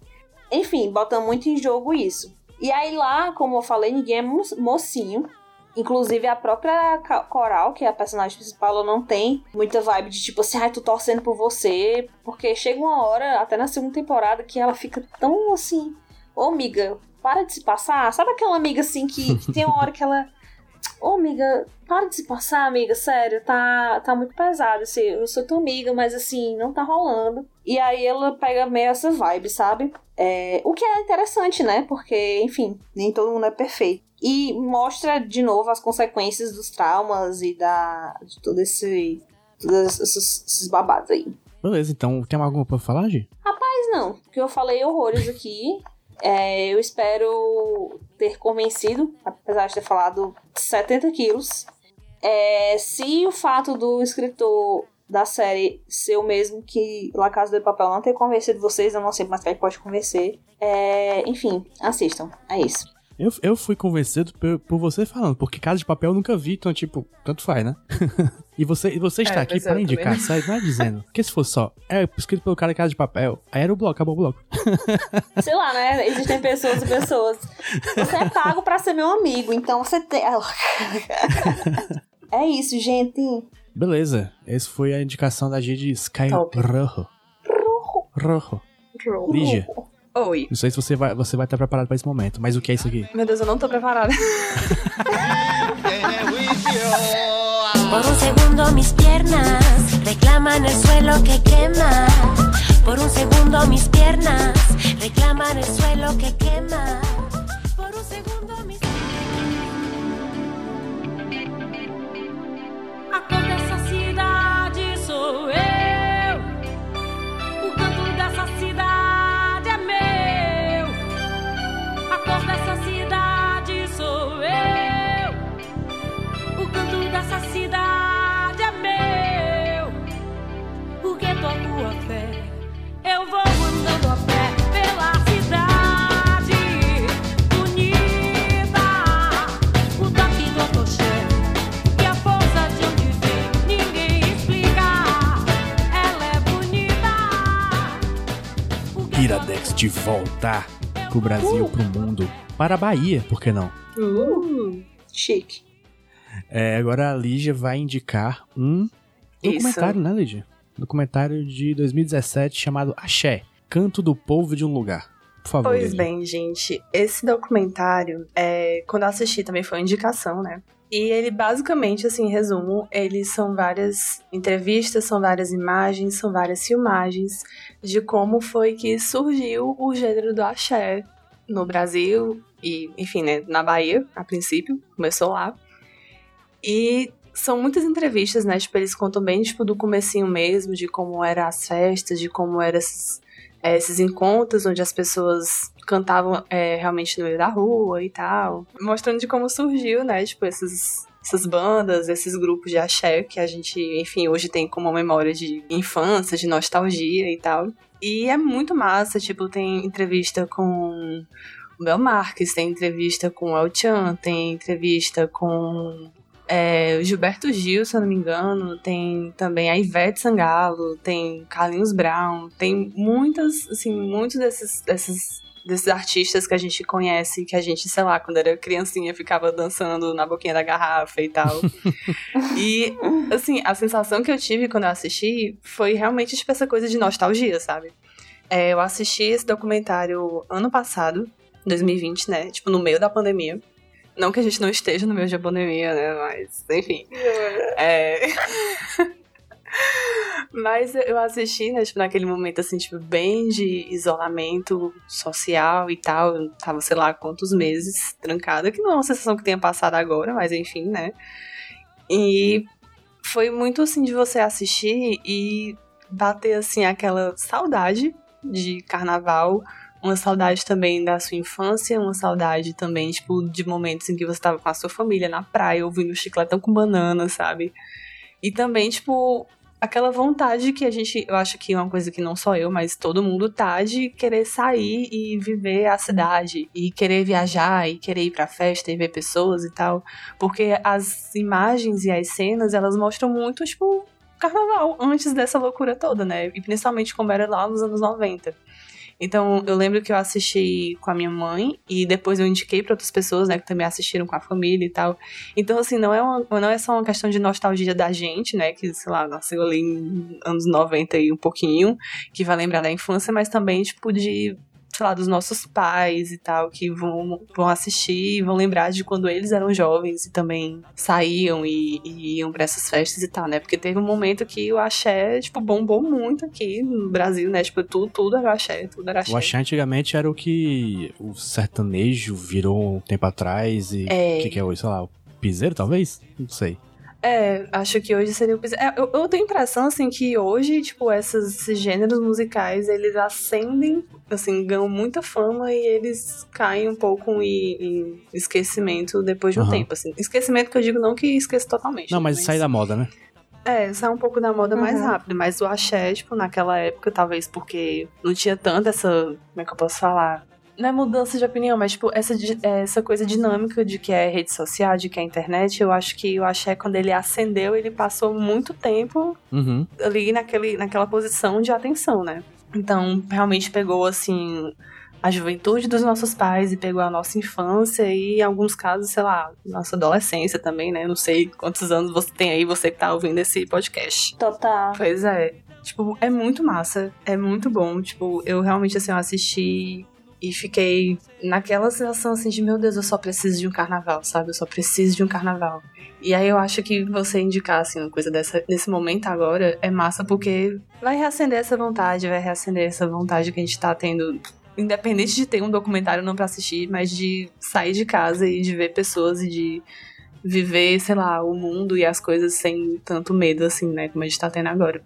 [0.53, 2.37] Enfim, bota muito em jogo isso.
[2.61, 5.27] E aí lá, como eu falei, ninguém é mo- mocinho.
[5.75, 6.99] Inclusive a própria
[7.31, 10.71] Coral, que é a personagem principal, ela não tem muita vibe de tipo assim, ai,
[10.71, 12.07] tô torcendo por você.
[12.23, 15.97] Porque chega uma hora, até na segunda temporada, que ela fica tão assim,
[16.37, 18.13] ô amiga, para de se passar.
[18.13, 20.29] Sabe aquela amiga assim que, que tem uma hora que ela.
[21.01, 24.83] Ô, amiga, para de se passar, amiga, sério, tá, tá muito pesado.
[24.83, 27.47] Assim, eu sou tua amiga, mas assim, não tá rolando.
[27.65, 29.93] E aí ela pega meio essa vibe, sabe?
[30.17, 31.83] É, o que é interessante, né?
[31.89, 34.05] Porque, enfim, nem todo mundo é perfeito.
[34.23, 39.23] E mostra de novo as consequências dos traumas e da, de todo esse.
[39.59, 41.27] Todos esses, esses babados aí.
[41.63, 43.29] Beleza, então tem alguma pra falar, Gi?
[43.81, 45.83] Mas não, porque eu falei horrores aqui.
[46.23, 51.67] É, eu espero ter convencido, apesar de ter falado 70 quilos.
[52.23, 57.65] É, se o fato do escritor da série ser o mesmo que La Casa de
[57.65, 60.39] Papel não ter convencido vocês, eu não sei mais quem pode convencer.
[60.61, 62.31] É, enfim, assistam.
[62.49, 62.85] É isso.
[63.21, 66.55] Eu, eu fui convencido por, por você falando, porque Casa de Papel eu nunca vi,
[66.55, 67.77] então, tipo, tanto faz, né?
[68.57, 71.03] e você, você está É, aqui é, para indicar, sai, não é dizendo.
[71.03, 73.77] Porque se fosse só, é escrito pelo cara de Casa de Papel, aí era o
[73.77, 74.43] bloco, acabou o bloco.
[75.43, 76.09] Sei lá, né?
[76.09, 77.39] Existem pessoas e pessoas.
[77.95, 80.23] Você é pago pra ser meu amigo, então você tem.
[82.33, 83.21] É isso, gente.
[83.75, 86.57] Beleza, essa foi a indicação da G de Sky Top.
[86.59, 87.09] Rojo.
[88.17, 88.61] Rojo.
[89.33, 89.67] Lígia,
[90.15, 90.49] Oi.
[90.51, 92.73] não sei se você vai você vai estar preparado para esse momento, mas o que
[92.73, 93.09] é isso aqui?
[93.15, 94.13] Meu Deus, eu não tô preparada.
[97.91, 102.07] Por un segundo mis piernas reclaman el suelo que quema.
[102.85, 104.55] Por un segundo mis piernas
[105.01, 107.01] reclaman el suelo que quema.
[107.77, 108.79] Por un segundo mis
[113.13, 113.21] A
[149.81, 150.67] de volta
[151.09, 153.73] pro Brasil, pro mundo, para a Bahia, por que não?
[153.97, 155.63] Uh, Chique.
[156.51, 158.91] É, agora a Lígia vai indicar um
[159.43, 159.55] Isso.
[159.55, 160.47] documentário, né, Lígia?
[160.77, 165.11] Documentário de 2017 chamado Axé, Canto do Povo de um Lugar.
[165.43, 165.97] Por favor, Pois Lígia.
[165.97, 170.63] bem, gente, esse documentário, é, quando eu assisti também foi uma indicação, né?
[170.91, 176.67] E ele basicamente, assim, em resumo, eles são várias entrevistas, são várias imagens, são várias
[176.67, 177.45] filmagens
[177.81, 181.05] de como foi que surgiu o gênero do axé
[181.49, 185.55] no Brasil e, enfim, né, na Bahia, a princípio, começou lá.
[186.63, 191.25] E são muitas entrevistas, né, tipo, eles contam bem, tipo, do comecinho mesmo, de como
[191.25, 193.21] eram as festas, de como eram esses,
[193.63, 198.65] é, esses encontros onde as pessoas cantavam é, realmente no meio da rua e tal.
[198.81, 203.47] Mostrando de como surgiu, né, tipo, esses, essas bandas, esses grupos de axé que a
[203.47, 207.73] gente, enfim, hoje tem como memória de infância, de nostalgia e tal.
[208.01, 211.27] E é muito massa, tipo, tem entrevista com
[211.79, 216.09] o Bel Marques, tem entrevista com o El Chan, tem entrevista com
[216.47, 221.45] é, o Gilberto Gil, se eu não me engano, tem também a Ivete Sangalo, tem
[221.49, 227.55] Carlinhos Brown, tem muitas, assim, muitos desses, desses, desses artistas que a gente conhece, que
[227.55, 231.61] a gente, sei lá, quando era criancinha ficava dançando na boquinha da garrafa e tal.
[232.57, 232.97] e,
[233.33, 236.99] assim, a sensação que eu tive quando eu assisti foi realmente, tipo, essa coisa de
[236.99, 237.93] nostalgia, sabe?
[238.49, 241.31] É, eu assisti esse documentário ano passado,
[241.67, 242.51] 2020, né?
[242.51, 243.61] Tipo, no meio da pandemia.
[244.17, 246.15] Não que a gente não esteja no meio da pandemia, né?
[246.15, 247.07] Mas, enfim.
[247.77, 248.27] É...
[250.53, 256.35] Mas eu assisti, né, tipo, naquele momento, assim, tipo, bem de isolamento social e tal.
[256.35, 259.95] Eu tava, sei lá, quantos meses trancada, que não é uma sensação que tenha passado
[259.95, 261.13] agora, mas enfim, né.
[262.11, 262.65] E
[263.23, 265.77] foi muito, assim, de você assistir e
[266.11, 269.63] bater, assim, aquela saudade de carnaval,
[270.03, 274.41] uma saudade também da sua infância, uma saudade também, tipo, de momentos em que você
[274.41, 277.73] tava com a sua família na praia, ouvindo chicletão com banana, sabe?
[278.43, 279.47] E também, tipo,
[279.81, 282.71] aquela vontade que a gente, eu acho que é uma coisa que não só eu,
[282.71, 287.97] mas todo mundo tá de querer sair e viver a cidade, e querer viajar, e
[287.97, 290.05] querer ir pra festa e ver pessoas e tal.
[290.39, 294.05] Porque as imagens e as cenas, elas mostram muito, tipo,
[294.39, 296.47] carnaval, antes dessa loucura toda, né?
[296.55, 298.55] E principalmente como era lá nos anos 90.
[299.21, 302.95] Então, eu lembro que eu assisti com a minha mãe e depois eu indiquei para
[302.95, 305.19] outras pessoas, né, que também assistiram com a família e tal.
[305.57, 308.73] Então, assim, não é, uma, não é só uma questão de nostalgia da gente, né,
[308.73, 311.97] que, sei lá, nasceu ali em anos 90 e um pouquinho,
[312.33, 314.57] que vai lembrar da infância, mas também, tipo, de
[315.01, 319.03] sei lá, dos nossos pais e tal, que vão, vão assistir e vão lembrar de
[319.03, 323.49] quando eles eram jovens e também saíam e, e iam pra essas festas e tal,
[323.49, 323.59] né?
[323.61, 327.63] Porque teve um momento que o axé, tipo, bombou muito aqui no Brasil, né?
[327.63, 329.33] Tipo, tudo, tudo era axé, tudo era axé.
[329.33, 334.41] O axé antigamente era o que o sertanejo virou um tempo atrás e o É.
[334.43, 334.83] que, que é hoje?
[334.83, 335.09] Sei lá, o
[335.41, 336.21] piseiro talvez?
[336.39, 336.77] Não sei.
[337.23, 338.61] É, acho que hoje seria o.
[338.79, 343.15] É, eu, eu tenho a impressão, assim, que hoje, tipo, esses, esses gêneros musicais, eles
[343.15, 349.61] ascendem, assim, ganham muita fama e eles caem um pouco em, em esquecimento depois de
[349.61, 349.71] um Aham.
[349.71, 350.15] tempo, assim.
[350.17, 352.11] Esquecimento que eu digo não que esqueça totalmente.
[352.11, 353.07] Não, mas sai da moda, né?
[353.67, 355.07] É, sai um pouco da moda mais Uhum.
[355.07, 359.11] rápido, mas o axé, tipo, naquela época, talvez porque não tinha tanto essa.
[359.11, 360.47] Como é que eu posso falar?
[360.81, 364.53] Não é mudança de opinião, mas, tipo, essa, essa coisa dinâmica de que é rede
[364.53, 368.33] social, de que é internet, eu acho que o axé, quando ele acendeu, ele passou
[368.33, 369.87] muito tempo Uhum.
[370.03, 372.43] ali naquele, naquela posição de atenção, né?
[372.75, 374.73] Então, realmente pegou, assim,
[375.23, 379.23] a juventude dos nossos pais e pegou a nossa infância e, em alguns casos, sei
[379.23, 381.07] lá, nossa adolescência também, né?
[381.07, 384.35] Não sei quantos anos você tem aí, você que tá ouvindo esse podcast.
[384.39, 384.95] Total.
[384.97, 385.57] Pois é.
[385.83, 387.13] Tipo, é muito massa.
[387.27, 388.01] É muito bom.
[388.01, 390.07] Tipo, eu realmente, assim, eu assisti
[390.41, 394.51] e fiquei naquela sensação, assim, de meu Deus, eu só preciso de um carnaval, sabe?
[394.51, 395.83] Eu só preciso de um carnaval.
[396.23, 399.91] E aí eu acho que você indicar, assim, uma coisa dessa, nesse momento agora, é
[399.91, 404.41] massa porque vai reacender essa vontade, vai reacender essa vontade que a gente tá tendo.
[404.77, 408.75] Independente de ter um documentário não pra assistir, mas de sair de casa e de
[408.75, 409.83] ver pessoas e de
[410.43, 414.09] viver, sei lá, o mundo e as coisas sem tanto medo, assim, né?
[414.09, 415.03] Como a gente tá tendo agora.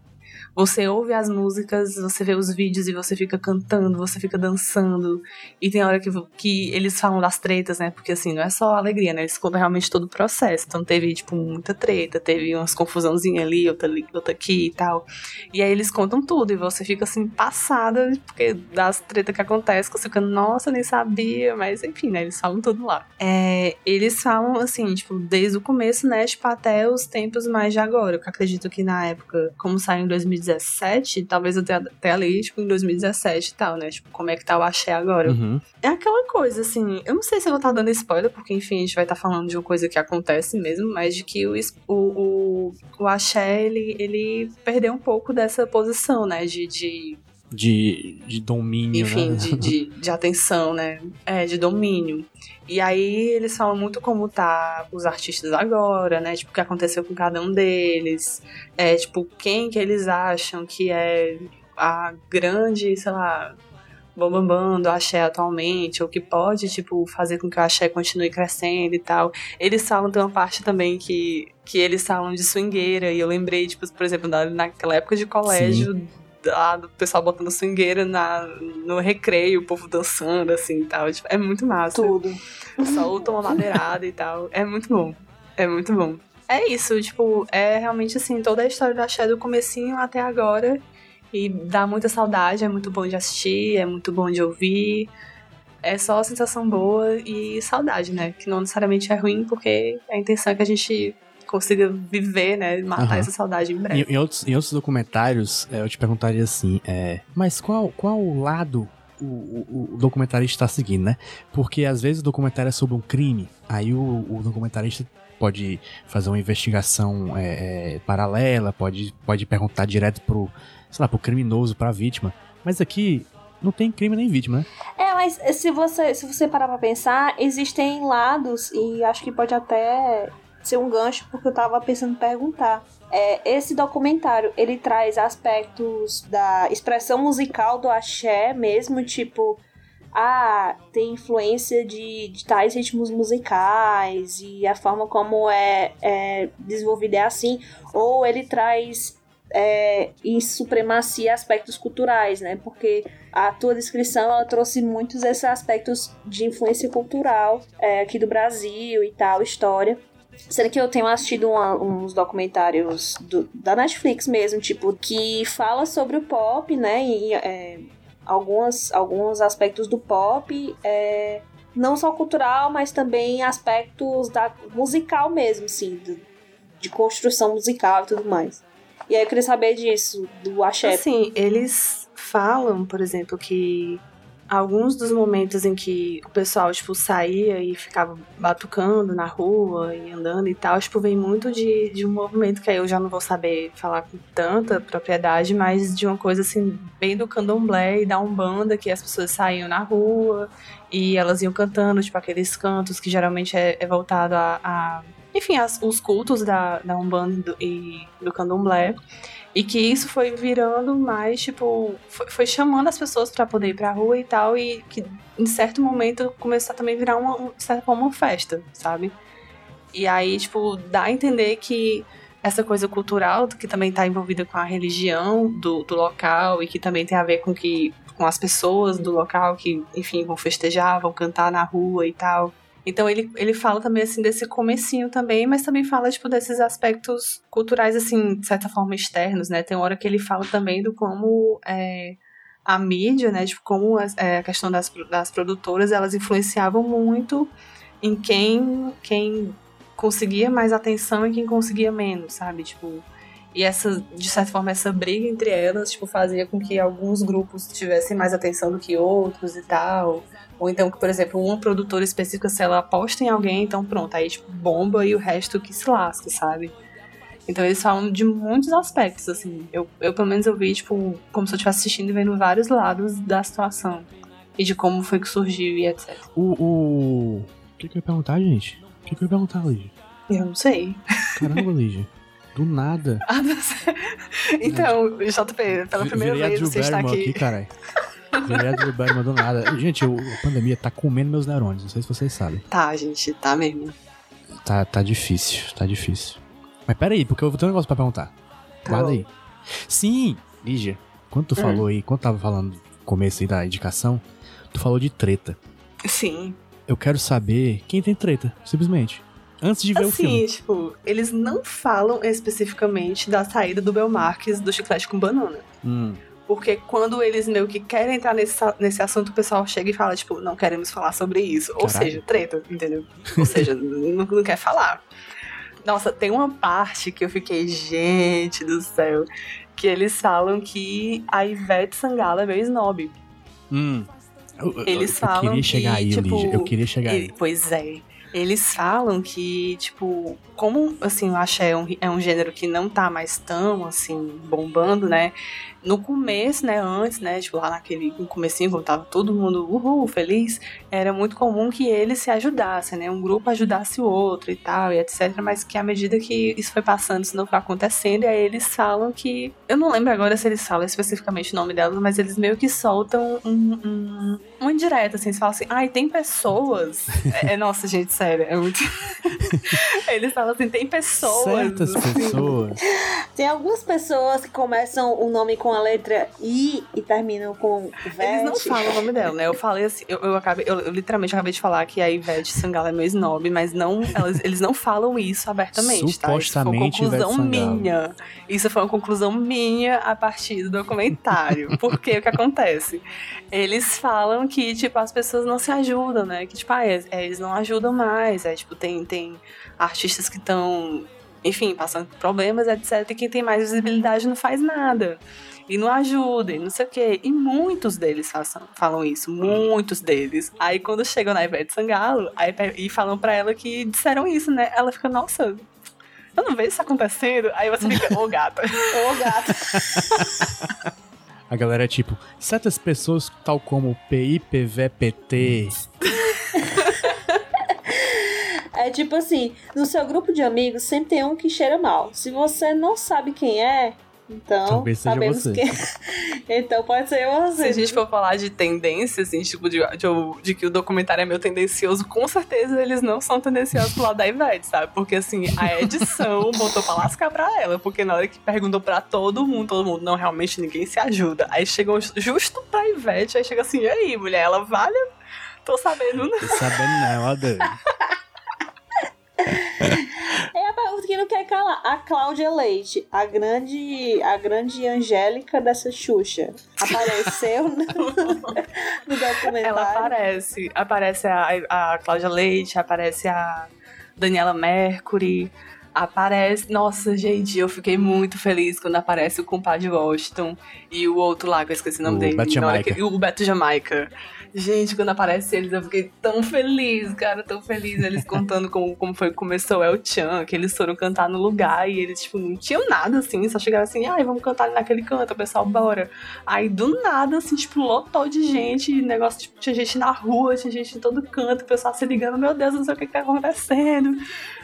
[0.54, 5.20] Você ouve as músicas, você vê os vídeos e você fica cantando, você fica dançando.
[5.60, 7.90] E tem hora que, que eles falam das tretas, né?
[7.90, 9.22] Porque assim, não é só alegria, né?
[9.22, 10.66] Eles contam realmente todo o processo.
[10.68, 15.04] Então teve, tipo, muita treta, teve umas confusãozinhas ali, outra ali, outra aqui e tal.
[15.52, 19.90] E aí eles contam tudo e você fica assim, passada, porque das tretas que acontecem,
[19.90, 22.22] você fica, nossa, nem sabia, mas enfim, né?
[22.22, 23.04] Eles falam tudo lá.
[23.18, 26.24] É, eles falam assim, tipo, desde o começo, né?
[26.26, 28.16] Tipo, até os tempos mais de agora.
[28.16, 32.40] Eu acredito que na época, como saiu em 2017, 2017, talvez eu tenha até ali,
[32.40, 33.90] tipo, em 2017 e tal, né?
[33.90, 35.30] Tipo, como é que tá o axé agora.
[35.30, 35.60] Uhum.
[35.82, 38.76] É aquela coisa, assim, eu não sei se eu vou estar dando spoiler, porque, enfim,
[38.76, 41.54] a gente vai estar falando de uma coisa que acontece mesmo, mas de que o,
[41.88, 46.44] o, o, o axé, ele, ele perdeu um pouco dessa posição, né?
[46.46, 47.18] De, de
[47.54, 49.36] De, de domínio, enfim, né?
[49.36, 51.00] de, de, de atenção, né?
[51.24, 52.24] É, de domínio.
[52.68, 56.34] E aí eles falam muito como tá os artistas agora, né?
[56.34, 58.42] Tipo, o que aconteceu com cada um deles.
[58.76, 61.38] É, tipo, quem que eles acham que é
[61.76, 63.54] a grande, sei lá,
[64.16, 68.94] bambambam do axé atualmente, ou que pode, tipo, fazer com que o axé continue crescendo
[68.94, 69.32] e tal.
[69.58, 73.66] Eles falam, tem uma parte também que, que eles falam de swingueira, e eu lembrei,
[73.66, 76.00] tipo, por exemplo, da- naquela época de colégio,
[76.44, 78.46] da- do pessoal botando swingueira na,
[78.84, 81.10] no recreio, o povo dançando, assim, e tal.
[81.12, 82.02] Tipo, é muito massa.
[82.02, 82.32] Tudo.
[82.94, 84.48] Solta uma madeirada e tal.
[84.52, 85.14] É muito bom.
[85.56, 86.16] É muito bom.
[86.48, 90.78] É isso, tipo, é realmente assim, toda a história do axé do comecinho até agora.
[91.32, 95.08] E dá muita saudade, é muito bom de assistir, é muito bom de ouvir.
[95.82, 98.32] É só sensação boa e saudade, né?
[98.38, 101.14] Que não necessariamente é ruim, porque a intenção é que a gente
[101.54, 102.82] consiga viver, né?
[102.82, 103.16] Matar Aham.
[103.16, 104.00] essa saudade em breve.
[104.02, 108.20] Em, em outros, em outros documentários, é, eu te perguntaria assim, é, mas qual, qual
[108.34, 108.88] lado
[109.20, 111.16] o, o, o documentarista está seguindo, né?
[111.52, 115.06] Porque às vezes o documentário é sobre um crime, aí o, o documentarista
[115.38, 120.50] pode fazer uma investigação é, é, paralela, pode, pode perguntar direto pro,
[120.90, 122.34] sei lá, pro criminoso, pra vítima.
[122.64, 123.24] Mas aqui
[123.62, 124.66] não tem crime nem vítima, né?
[124.98, 129.54] É, mas se você, se você parar pra pensar, existem lados, e acho que pode
[129.54, 130.30] até
[130.68, 132.84] ser um gancho, porque eu tava pensando em perguntar.
[133.10, 139.58] É, esse documentário, ele traz aspectos da expressão musical do axé mesmo, tipo,
[140.12, 147.16] ah, tem influência de, de tais ritmos musicais e a forma como é, é desenvolvida
[147.16, 147.60] é assim,
[147.92, 149.18] ou ele traz
[149.50, 152.58] é, em supremacia aspectos culturais, né?
[152.62, 158.26] Porque a tua descrição ela trouxe muitos desses aspectos de influência cultural é, aqui do
[158.26, 159.98] Brasil e tal, história.
[160.36, 165.86] Sendo que eu tenho assistido uma- uns documentários do- da Netflix mesmo, tipo, que fala
[165.86, 167.04] sobre o pop, né?
[167.04, 167.80] E é,
[168.24, 171.40] algumas, alguns aspectos do pop, é,
[171.74, 176.00] não só cultural, mas também aspectos da musical mesmo, sim,
[176.80, 178.62] de construção musical e tudo mais.
[179.08, 180.94] E aí eu queria saber disso, do axé.
[180.94, 184.00] Assim, eles falam, por exemplo, que
[184.48, 190.12] alguns dos momentos em que o pessoal, tipo, saía e ficava batucando na rua e
[190.12, 193.08] andando e tal, tipo, vem muito de, de um movimento que aí eu já não
[193.08, 198.06] vou saber falar com tanta propriedade, mas de uma coisa, assim, bem do candomblé e
[198.06, 200.48] da umbanda, que as pessoas saíam na rua
[200.92, 204.60] e elas iam cantando, tipo, aqueles cantos que geralmente é, é voltado a...
[204.62, 205.02] a-
[205.36, 208.94] enfim, as- os cultos da, da Umbanda e do- e do Candomblé.
[209.54, 213.74] E que isso foi virando mais, tipo, foi, foi chamando as pessoas pra poder ir
[213.74, 215.04] pra rua e tal, e que
[215.38, 219.12] em certo momento começou a também virar uma, um- de certa forma, uma festa, sabe?
[219.92, 222.04] E aí, tipo, dá a entender que
[222.42, 226.78] essa coisa cultural, que também tá envolvida com a religião do, do local, e que
[226.80, 231.00] também tem a ver com que com as pessoas do local que, enfim, vão festejar,
[231.00, 232.52] vão cantar na rua e tal.
[232.86, 237.42] Então ele, ele fala também, assim, desse comecinho também, mas também fala, tipo, desses aspectos
[237.50, 239.62] culturais, assim, de certa forma, externos, né?
[239.62, 242.16] Tem hora que ele fala também do como é,
[242.64, 243.46] a mídia, né?
[243.46, 247.48] Tipo, como as- é, a questão das, das produtoras, elas influenciavam muito
[248.02, 249.54] em quem, quem
[249.96, 252.62] conseguia mais atenção e quem conseguia menos, sabe?
[252.64, 253.02] Tipo...
[253.54, 257.68] E essa, de certa forma, essa briga entre elas, tipo, fazia com que alguns grupos
[257.68, 260.24] tivessem mais atenção do que outros e tal.
[260.58, 264.14] Ou então, que, por exemplo, uma produtora específica, se ela aposta em alguém, então pronto,
[264.14, 266.72] aí tipo, bomba e o resto que se lasca, sabe?
[267.46, 269.68] Então eles falam de muitos aspectos, assim.
[269.72, 272.68] Eu, eu pelo menos eu vi, tipo, como se eu estivesse assistindo e vendo vários
[272.68, 274.02] lados da situação.
[274.58, 276.16] E de como foi que surgiu e etc.
[276.34, 276.40] O.
[276.40, 277.44] O, o
[277.78, 278.82] que, que eu ia perguntar, gente?
[279.02, 279.90] O que, que eu ia perguntar, Lígia?
[280.30, 280.96] Eu não sei.
[281.38, 282.06] Caramba, Lígia.
[282.54, 283.18] Do nada.
[283.28, 283.40] Ah.
[284.60, 287.20] Então, JP, pela primeira virei vez você está aqui.
[287.22, 287.66] aqui, caralho.
[288.76, 289.76] Drew Barrymore do nada.
[289.78, 291.82] Gente, o- a pandemia tá comendo meus neurônios.
[291.82, 292.58] Não sei se vocês sabem.
[292.68, 293.92] Tá, gente, tá mesmo.
[294.64, 296.36] Tá, tá difícil, tá difícil.
[296.86, 298.26] Mas pera aí, porque eu vou ter um negócio pra perguntar.
[298.82, 299.12] Tá Guarda bom.
[299.12, 299.26] aí.
[299.88, 300.98] Sim, Lígia,
[301.30, 301.62] quando tu Hum.
[301.62, 304.20] falou aí, quando tava falando no começo aí da indicação,
[304.72, 305.56] tu falou de treta.
[306.06, 306.54] Sim.
[306.86, 309.22] Eu quero saber quem tem treta, simplesmente.
[309.66, 310.46] Antes de ver o Assim, filme.
[310.46, 315.58] tipo, eles não falam especificamente da saída do Belmarques do chiclete com banana.
[315.82, 316.12] Hum,
[316.46, 320.14] Porque quando eles meio que querem entrar nesse, nesse assunto, o pessoal chega e fala,
[320.14, 321.72] tipo, não queremos falar sobre isso.
[321.76, 323.06] Ou seja, treta, entendeu?
[323.38, 325.02] Ou seja, não, não quer falar.
[325.86, 329.24] Nossa, tem uma parte que eu fiquei, gente do céu,
[329.74, 333.10] que eles falam que a Ivete Sangalo é meio snob.
[333.72, 334.04] Hum.
[334.58, 336.50] Eu, eu- Eles eu falam queria chegar que, aí, tipo, Lígia.
[336.52, 337.32] Eu queria chegar Ele- aí.
[337.38, 337.94] Pois é.
[338.34, 342.88] Eles falam que, tipo, como assim, o axé é um, é um gênero que não
[342.88, 345.32] tá mais tão assim, bombando, né?
[345.84, 350.06] No começo, né, antes, né, tipo, lá naquele no comecinho, quando tava todo mundo uhul,
[350.06, 350.60] feliz,
[350.90, 353.10] era muito comum que eles se ajudassem, né?
[353.10, 355.36] Um grupo ajudasse o outro e tal, e etc.
[355.42, 358.66] Mas que à medida que isso foi passando, isso não foi acontecendo, e aí eles
[358.66, 359.52] falam que.
[359.68, 362.68] Eu não lembro agora se eles falam especificamente o nome delas, mas eles meio que
[362.68, 363.50] soltam um,
[363.84, 367.06] um, uma indireta, assim, eles falam assim, ai, tem pessoas.
[367.42, 368.80] é, é- nossa, gente, sério, é muito.
[370.08, 371.44] eles falam assim, tem pessoas.
[371.44, 372.80] Certas assim, pessoas.
[373.34, 378.32] Tem algumas pessoas que começam o nome com a letra I e terminam com Ivete.
[378.32, 379.46] Eles não falam o nome dela, né?
[379.46, 382.52] Eu falei assim, eu, eu acabei, eu, eu literalmente acabei de falar que a Ivete
[382.52, 386.34] Sangalo é meu snob, mas não, elas- eles não falam isso abertamente, tá?
[386.36, 388.14] Isso foi uma Supostamente, conclusão minha.
[388.48, 391.76] Isso foi uma conclusão minha a partir do documentário.
[391.78, 393.02] Porque o que acontece?
[393.50, 396.46] Eles falam que, tipo, as pessoas não se ajudam, né?
[396.46, 398.44] Que, tipo, ah, é- é, eles não ajudam mais.
[398.44, 399.34] É, tipo, tem, tem
[399.78, 401.04] artistas que estão,
[401.44, 403.08] enfim, passando por problemas, etc.
[403.10, 405.18] E quem tem mais visibilidade não faz nada
[405.68, 407.20] e não ajuda, e não sei o quê.
[407.22, 410.52] E muitos deles façam, falam isso, muitos deles.
[410.58, 414.72] Aí quando chegam na Ivete Sangalo aí, e falam pra ela que disseram isso, né?
[414.76, 415.56] Ela fica, nossa,
[416.36, 417.50] eu não vejo isso acontecendo.
[417.54, 418.62] Aí você fica, ô gata.
[418.64, 419.52] Ô, gato.
[421.50, 425.68] A galera é tipo, certas pessoas, tal como PI, PV, PT.
[428.76, 432.10] É tipo assim, no seu grupo de amigos sempre tem um que cheira mal.
[432.12, 433.94] Se você não sabe quem é,
[434.28, 435.52] então Talvez seja sabemos você.
[435.52, 435.70] quem.
[436.48, 437.62] então pode ser Se você.
[437.64, 440.06] a gente for falar de tendência, assim, tipo, de, de,
[440.42, 444.16] de que o documentário é meio tendencioso, com certeza eles não são tendenciosos pro lado
[444.16, 444.92] da Ivete, sabe?
[444.94, 449.00] Porque, assim, a edição botou pra lascar pra ela, porque na hora que perguntou pra
[449.00, 451.46] todo mundo, todo mundo, não, realmente ninguém se ajuda.
[451.50, 454.96] Aí chegou justo pra Ivete, aí chega assim, e aí, mulher, ela vale?
[455.64, 456.38] Tô sabendo, não.
[456.38, 457.36] Tô sabendo não, ó.
[460.54, 461.63] É a pergunta que não quer calar.
[461.82, 467.84] A Cláudia Leite, a grande, a grande Angélica dessa Xuxa, apareceu no,
[469.06, 469.66] no documentário.
[469.66, 470.70] Ela aparece.
[470.74, 471.48] Aparece a,
[471.94, 473.66] a Cláudia Leite, aparece a
[474.16, 475.50] Daniela Mercury.
[475.94, 476.72] Aparece.
[476.72, 480.56] Nossa, gente, eu fiquei muito feliz quando aparece o compadre Washington
[480.90, 482.36] e o outro lá, que eu esqueci o nome O dele.
[482.36, 482.94] Beto na hora Jamaica.
[482.94, 484.10] que- o Beto Jamaica.
[484.56, 488.00] Gente, quando aparece eles, eu fiquei tão feliz, cara, tão feliz.
[488.04, 491.38] Eles contando como, como foi que começou o El Chan, que eles foram cantar no
[491.38, 494.74] lugar e eles, tipo, não tinham nada assim, só chegaram assim, ai, vamos cantar ali
[494.74, 496.08] naquele canto, o pessoal, bora.
[496.46, 500.70] Aí do nada, assim, tipo, lotou de gente, negócio, tipo, tinha gente na rua, tinha
[500.72, 503.12] gente em todo canto, o pessoal se ligando, meu Deus, não sei o que que
[503.12, 504.16] tá acontecendo.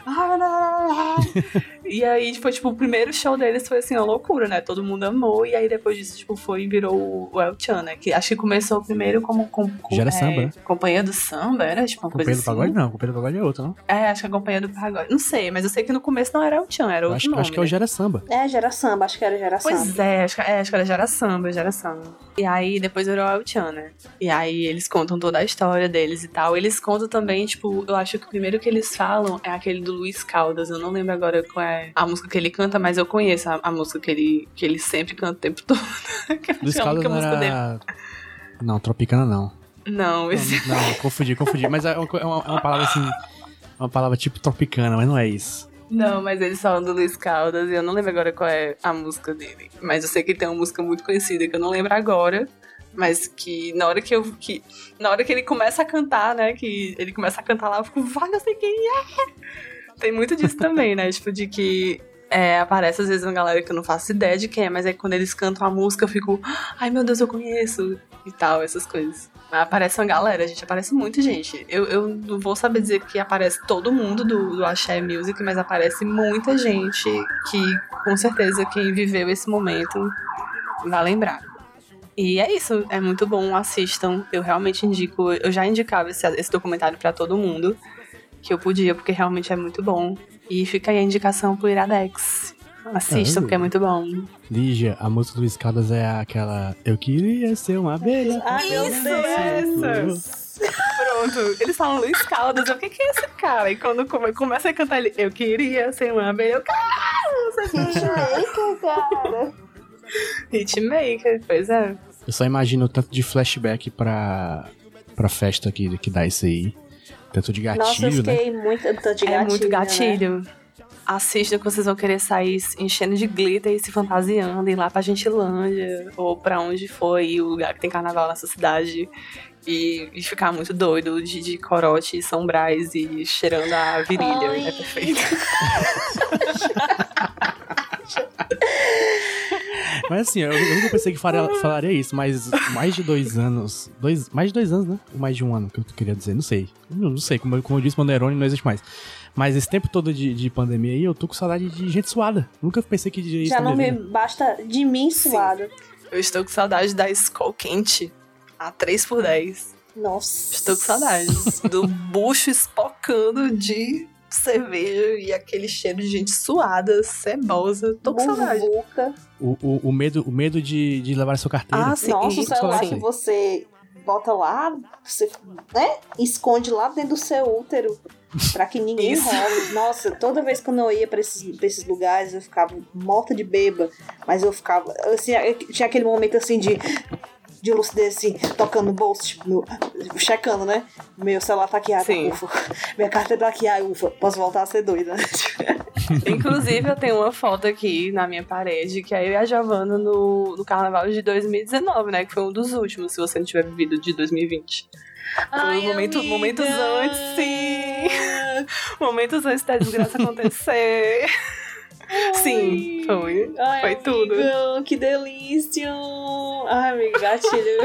[0.05, 1.61] I don't know.
[1.91, 4.61] E aí, tipo, tipo, o primeiro show deles foi assim, uma loucura, né?
[4.61, 7.95] Todo mundo amou, e aí depois disso, tipo, foi e virou o El Chan, né?
[7.95, 9.47] Que acho que começou primeiro como.
[9.47, 10.51] Com, com, Já era é, samba, né?
[10.63, 12.45] Companhia do samba, era tipo uma Companhia coisa do assim.
[12.57, 13.75] pagode não, companhia do pagode é outra, não?
[13.87, 15.11] É, acho que a companhia do pagode.
[15.11, 17.29] Não sei, mas eu sei que no começo não era El Chan, era outro acho,
[17.29, 17.41] nome.
[17.41, 17.67] acho que é o né?
[17.67, 18.23] Gera Samba.
[18.29, 20.03] É, gera samba, acho que era gera Pois samba.
[20.03, 22.03] é acho, que, é, acho que era Gera Samba, Gera Samba.
[22.37, 23.91] E aí depois virou El Chan, né?
[24.19, 26.55] E aí eles contam toda a história deles e tal.
[26.55, 29.91] Eles contam também, tipo, eu acho que o primeiro que eles falam é aquele do
[29.93, 30.69] Luiz Caldas.
[30.69, 33.59] Eu não lembro agora qual é a música que ele canta, mas eu conheço a,
[33.63, 35.79] a música que ele, que ele sempre canta o tempo todo.
[36.41, 37.51] Que Luiz é a única música dele.
[37.51, 37.79] era...
[38.61, 39.51] Não, Tropicana não.
[39.85, 40.67] Não, esse.
[40.67, 41.67] Não, não, confundi, confundi.
[41.67, 43.09] Mas é uma, é uma- é uma palavra assim...
[43.79, 45.67] Uma palavra tipo Tropicana, mas não é isso.
[45.89, 48.93] Não, mas eles falam do Luiz Caldas e eu não lembro agora qual é a
[48.93, 49.69] música dele.
[49.81, 52.47] Mas eu sei que tem uma música muito conhecida que eu não lembro agora.
[52.93, 54.21] Mas que na hora que eu.
[54.39, 54.61] Que,
[54.99, 56.53] na hora que ele começa a cantar, né?
[56.53, 59.03] Que ele começa a cantar lá, eu fico, vai, eu sei quem é!
[60.01, 61.09] Tem muito disso também, né?
[61.11, 64.47] Tipo, de que é, aparece às vezes uma galera que eu não faço ideia de
[64.47, 66.39] quem é, mas é quando eles cantam a música eu fico,
[66.79, 69.29] ai meu Deus, eu conheço e tal, essas coisas.
[69.51, 71.65] Mas aparece uma galera, gente, aparece muita gente.
[71.69, 75.57] Eu, eu não vou saber dizer que aparece todo mundo do, do Axé Music, mas
[75.57, 77.09] aparece muita gente
[77.51, 77.61] que
[78.03, 80.09] com certeza quem viveu esse momento
[80.85, 81.41] vai lembrar.
[82.17, 84.25] E é isso, é muito bom, assistam.
[84.31, 87.75] Eu realmente indico, eu já indicava esse, esse documentário pra todo mundo,
[88.41, 90.17] que eu podia, porque realmente é muito bom.
[90.49, 92.55] E fica aí a indicação pro Iradex.
[92.93, 94.23] Assistam, Ah, porque é muito bom.
[94.49, 96.75] Lígia, a música do Luiz Caldas é aquela...
[96.83, 98.43] Eu queria ser uma abelha.
[98.69, 100.41] Meu Isso, essa!
[100.61, 103.71] Pronto, eles falam Luiz Caldas, eu, o que, que é esse cara?
[103.71, 106.81] E quando come- começa a cantar ele, eu queria ser uma abelha, eu, cara.
[110.51, 111.95] Hitmaker, pois é.
[112.27, 114.67] Eu só imagino o tanto de flashback pra,
[115.15, 116.75] pra festa que, que dá isso aí.
[117.33, 118.35] Tanto de gatilho, Nossa, eu né?
[118.35, 118.83] fiquei muito.
[119.01, 119.69] Tô de é gatilho, muito né?
[119.69, 120.43] gatilho.
[121.05, 125.01] Assista que vocês vão querer sair enchendo de glitter e se fantasiando, ir lá pra
[125.01, 129.09] Gentilândia ou pra onde for aí o lugar que tem carnaval nessa cidade.
[129.67, 134.49] E, e ficar muito doido de, de corote e São Brás e cheirando a virilha.
[134.49, 134.67] Ai.
[134.67, 135.19] É perfeito.
[140.09, 143.89] Mas assim, eu, eu nunca pensei que faria- falaria isso, mas mais de dois anos.
[143.99, 144.99] Dois, mais de dois anos, né?
[145.13, 146.67] Ou mais de um ano, que eu queria dizer, não sei.
[146.89, 148.83] Eu não sei, como, eu- como eu disse, neurônio não existe mais.
[149.33, 152.49] Mas esse tempo todo de, de pandemia aí, eu tô com saudade de gente suada.
[152.61, 154.03] Nunca pensei que isso Já não me vida.
[154.09, 155.63] basta de mim suado.
[156.11, 158.11] Eu estou com saudade da Skol quente
[158.67, 160.53] a 3 por 10 Nossa.
[160.53, 161.27] Estou com saudade
[161.69, 167.97] do bucho espocando de cerveja e aquele cheiro de gente suada, cebosa.
[168.01, 168.63] Tô com saudade.
[169.39, 171.87] O, o, o medo, o medo de, de levar a sua carteira.
[171.87, 172.11] Ah, sim.
[172.11, 173.67] Nossa, o celular que você
[174.05, 175.29] bota lá, você,
[175.73, 175.97] né?
[176.17, 177.99] Esconde lá dentro do seu útero.
[178.53, 179.25] Pra que ninguém Isso.
[179.25, 179.73] roube.
[179.73, 183.43] Nossa, toda vez que eu ia pra esses, pra esses lugares, eu ficava morta de
[183.43, 183.89] beba.
[184.25, 184.93] Mas eu ficava.
[185.13, 186.79] Assim, eu tinha aquele momento assim de.
[187.61, 189.63] De lucidez, assim, tocando no bolso, tipo, no-
[190.17, 190.83] checando, né?
[191.17, 192.47] Meu celular tá aqui, ah, tá, ufa.
[192.97, 194.09] Minha carteira tá aqui, ah, ufa.
[194.11, 195.23] Posso voltar a ser doida, né?
[196.27, 199.97] Inclusive, eu tenho uma foto aqui na minha parede, que é eu e a Giovana
[199.97, 202.25] no, no carnaval de 2019, né?
[202.25, 204.89] Que foi um dos últimos, se você não tiver vivido de 2020.
[205.49, 208.07] Foi um momento, momentos antes, sim.
[208.99, 211.25] momentos antes da desgraça acontecer.
[212.33, 213.53] Sim, foi.
[213.57, 214.33] Ai, Foi tudo.
[214.85, 215.91] que delícia!
[216.67, 217.77] Ai, amigo, gatilho.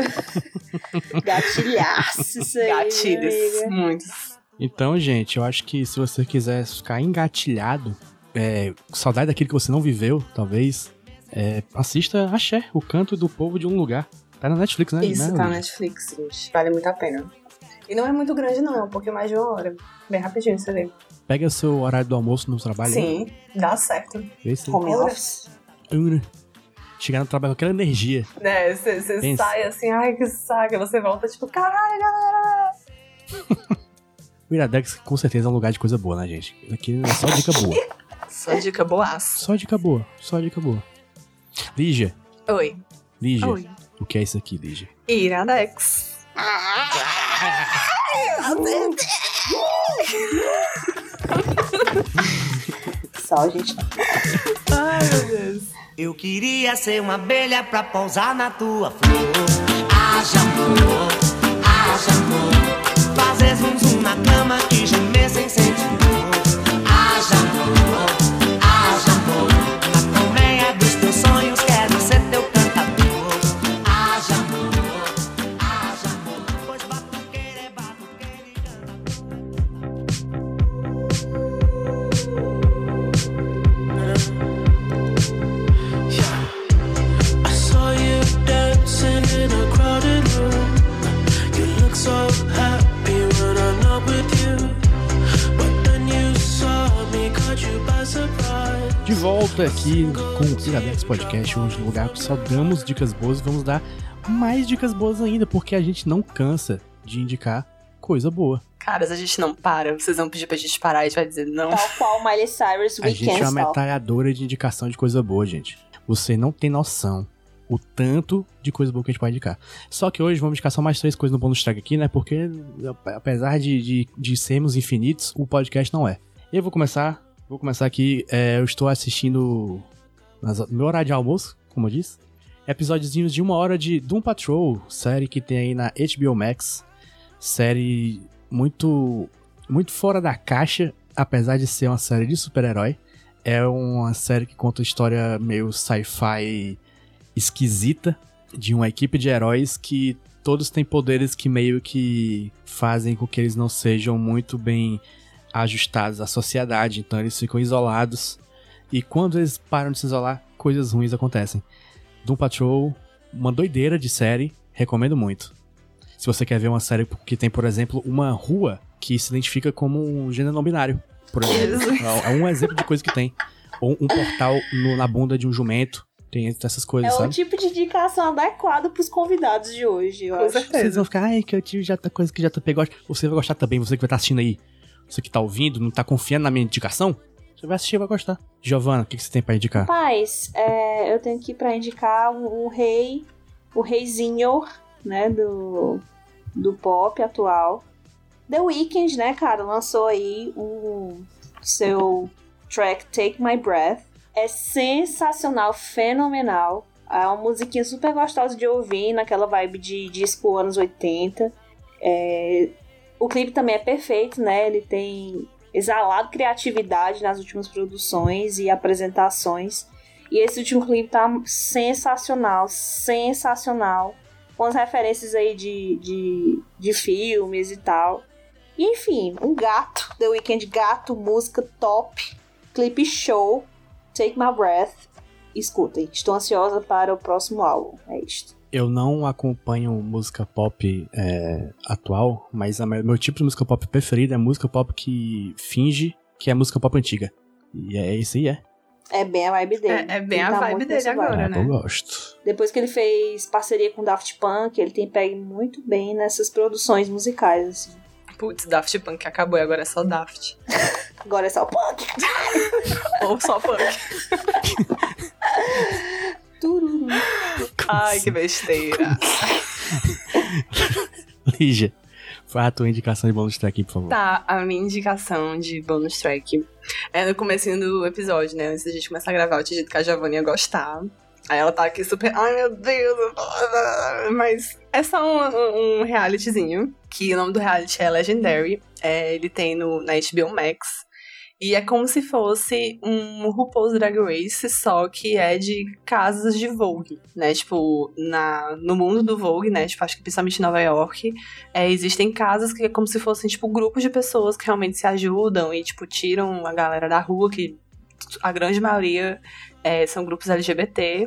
[1.24, 2.68] Gatilhaço isso aí.
[2.68, 3.70] Gatilhos, amiga.
[3.70, 4.38] muitos.
[4.58, 7.94] Então, gente, eu acho que se você quiser ficar engatilhado,
[8.34, 10.92] é, saudade daquilo que você não viveu, talvez,
[11.32, 14.08] é, assista Axé, o canto do povo de um lugar.
[14.40, 15.04] Tá na Netflix, né?
[15.04, 15.50] Isso, né, tá na?
[15.50, 16.52] Netflix, gente.
[16.52, 17.30] Vale muito a pena.
[17.88, 19.76] E não é muito grande, não, é um pouquinho mais de uma hora.
[20.10, 20.90] Bem rapidinho, você vê.
[21.26, 22.92] Pega seu horário do almoço no trabalho.
[22.92, 24.24] Sim, dá certo.
[24.44, 24.70] Vê se...
[24.70, 25.50] Home office.
[26.98, 28.24] Chegar no trabalho com aquela energia.
[28.40, 32.72] Né, você sai assim, ai que saco, aí você volta tipo, caralho, galera.
[34.48, 36.56] O Iradex com certeza é um lugar de coisa boa, né, gente?
[36.72, 37.76] Aqui é só dica boa.
[38.28, 39.38] Só dica boaça.
[39.38, 40.06] Só dica boa.
[40.20, 40.82] Só dica boa.
[41.76, 42.14] Lígia.
[42.48, 42.76] Oi.
[43.20, 43.48] Lígia.
[43.48, 43.68] Oi.
[43.98, 44.88] O que é isso aqui, Lígia?
[45.08, 46.26] Iradex.
[53.26, 53.76] Só, gente.
[54.70, 55.62] Ai, meu Deus.
[55.98, 59.32] Eu queria ser uma abelha pra pousar na tua flor.
[59.90, 61.08] Haja amor,
[61.64, 63.16] haja amor.
[63.16, 66.45] Fazer zum zum na cama e gemer sem sentir dor.
[99.64, 100.04] Aqui
[100.36, 103.82] com o Iradex Podcast, onde no lugar que só damos dicas boas, vamos dar
[104.28, 107.66] mais dicas boas ainda, porque a gente não cansa de indicar
[108.00, 108.60] coisa boa.
[108.78, 109.98] Caras, a gente não para.
[109.98, 111.70] Vocês vão pedir pra gente parar e a gente vai dizer não.
[111.70, 113.54] Tal qual Miley Cyrus, A We gente é uma Stop.
[113.54, 115.78] metralhadora de indicação de coisa boa, gente.
[116.06, 117.26] Você não tem noção
[117.68, 119.58] o tanto de coisa boa que a gente pode indicar.
[119.88, 122.08] Só que hoje vamos indicar só mais três coisas no bônus track aqui, né?
[122.08, 122.50] Porque
[123.06, 126.18] apesar de, de, de sermos infinitos, o podcast não é.
[126.52, 127.25] Eu vou começar.
[127.48, 128.26] Vou começar aqui.
[128.28, 129.80] é, eu estou assistindo
[130.42, 132.18] no meu horário de almoço, como eu disse.
[132.66, 136.84] Episódiozinhos de uma hora de Doom Patrol, série que tem aí na HBO Max.
[137.38, 138.20] Série
[138.50, 139.28] muito,
[139.68, 142.96] muito fora da caixa, apesar de ser uma série de super-herói.
[143.44, 146.76] É uma série que conta história meio sci-fi
[147.36, 148.18] esquisita
[148.58, 153.40] de uma equipe de heróis que todos têm poderes que meio que fazem com que
[153.40, 155.00] eles não sejam muito bem
[155.62, 158.38] ajustados à sociedade, então eles ficam isolados.
[158.92, 161.62] E quando eles param de se isolar, coisas ruins acontecem.
[162.24, 162.94] Doom Patrol,
[163.32, 165.52] uma doideira de série, recomendo muito.
[166.18, 169.70] Se você quer ver uma série que tem, por exemplo, uma rua que se identifica
[169.70, 171.02] como um gênero não binário,
[171.32, 171.92] por exemplo.
[172.24, 173.34] É um exemplo de coisa que tem.
[173.80, 176.06] Ou um portal no- na bunda de um jumento.
[176.30, 177.34] Tem essas coisas, É o sabe?
[177.34, 180.68] tipo de indicação adequado pros convidados de hoje, eu Com acho.
[180.70, 182.84] Vocês vão ficar, ai, que eu tive já tá coisa que já tá pegou.
[183.08, 184.58] Você vai gostar também, você que vai estar assistindo aí.
[185.08, 187.16] Você que tá ouvindo, não tá confiando na minha indicação.
[187.56, 188.38] Você vai assistir e vai gostar.
[188.60, 189.82] Giovana, o que, que você tem pra indicar?
[189.82, 193.24] Rapaz, é, eu tenho aqui pra indicar o, o rei,
[193.74, 194.64] o reizinho,
[195.04, 196.00] né, do,
[196.54, 197.82] do pop atual.
[198.50, 201.20] The Weeknd, né, cara, lançou aí o
[201.62, 202.28] seu
[202.72, 204.02] track Take My Breath.
[204.34, 206.86] É sensacional, fenomenal.
[207.08, 211.52] É uma musiquinha super gostosa de ouvir, naquela vibe de disco anos 80.
[212.02, 212.68] É,
[213.18, 214.66] O clipe também é perfeito, né?
[214.66, 219.86] Ele tem exalado criatividade nas últimas produções e apresentações.
[220.30, 224.14] E esse último clipe tá sensacional, sensacional.
[224.56, 228.22] Com as referências aí de, de, de filmes e tal.
[228.78, 232.36] E enfim, um gato, The Weeknd gato, música top,
[232.74, 233.64] clipe show,
[234.14, 234.94] Take My Breath.
[235.54, 237.98] Escutem, estou ansiosa para o próximo álbum.
[238.08, 238.55] É isto.
[238.72, 243.86] Eu não acompanho música pop é, atual, mas a me- meu tipo de música pop
[243.88, 247.32] preferido é música pop que finge que é música pop antiga.
[247.72, 248.62] E é isso aí, é.
[249.10, 250.10] É bem a vibe dele.
[250.12, 251.58] É- é bem Ele a tá vibe dele agora, É, né?
[251.60, 252.36] Eu gosto.
[252.44, 257.08] Depois que ele fez parceria com Daft Punk, ele tem pego muito bem nessas produções
[257.08, 257.92] musicais, assim.
[258.36, 260.58] Putz, Daft Punk acabou e agora é só Daft.
[261.24, 262.06] Agora é só punk.
[263.26, 263.80] Ou só Punk.
[266.60, 267.06] Tururu.
[267.88, 269.18] Ai, que besteira.
[271.58, 271.92] Lígia,
[272.46, 274.08] faz a tua indicação de bônus track, por favor.
[274.08, 276.64] Tá, a minha indicação de bonus track
[277.12, 278.68] é no comecinho do episódio, né?
[278.68, 281.02] Antes da gente começar a gravar, eu tinha dito que a Giovanni ia gostar.
[281.48, 283.32] Aí ela tá aqui super, ai meu Deus,
[284.32, 289.48] mas é só um, um realityzinho, que o nome do reality é Legendary, é, ele
[289.48, 291.05] tem no, na HBO Max,
[291.58, 296.68] e é como se fosse um RuPaul's Drag Race, só que é de casas de
[296.68, 297.54] Vogue, né?
[297.54, 299.86] Tipo, na, no mundo do Vogue, né?
[299.86, 301.32] Tipo, acho que principalmente em Nova York,
[301.72, 305.06] é, existem casas que é como se fossem, tipo, grupos de pessoas que realmente se
[305.06, 307.78] ajudam e, tipo, tiram a galera da rua, que
[308.42, 309.40] a grande maioria
[309.82, 311.26] é, são grupos LGBT.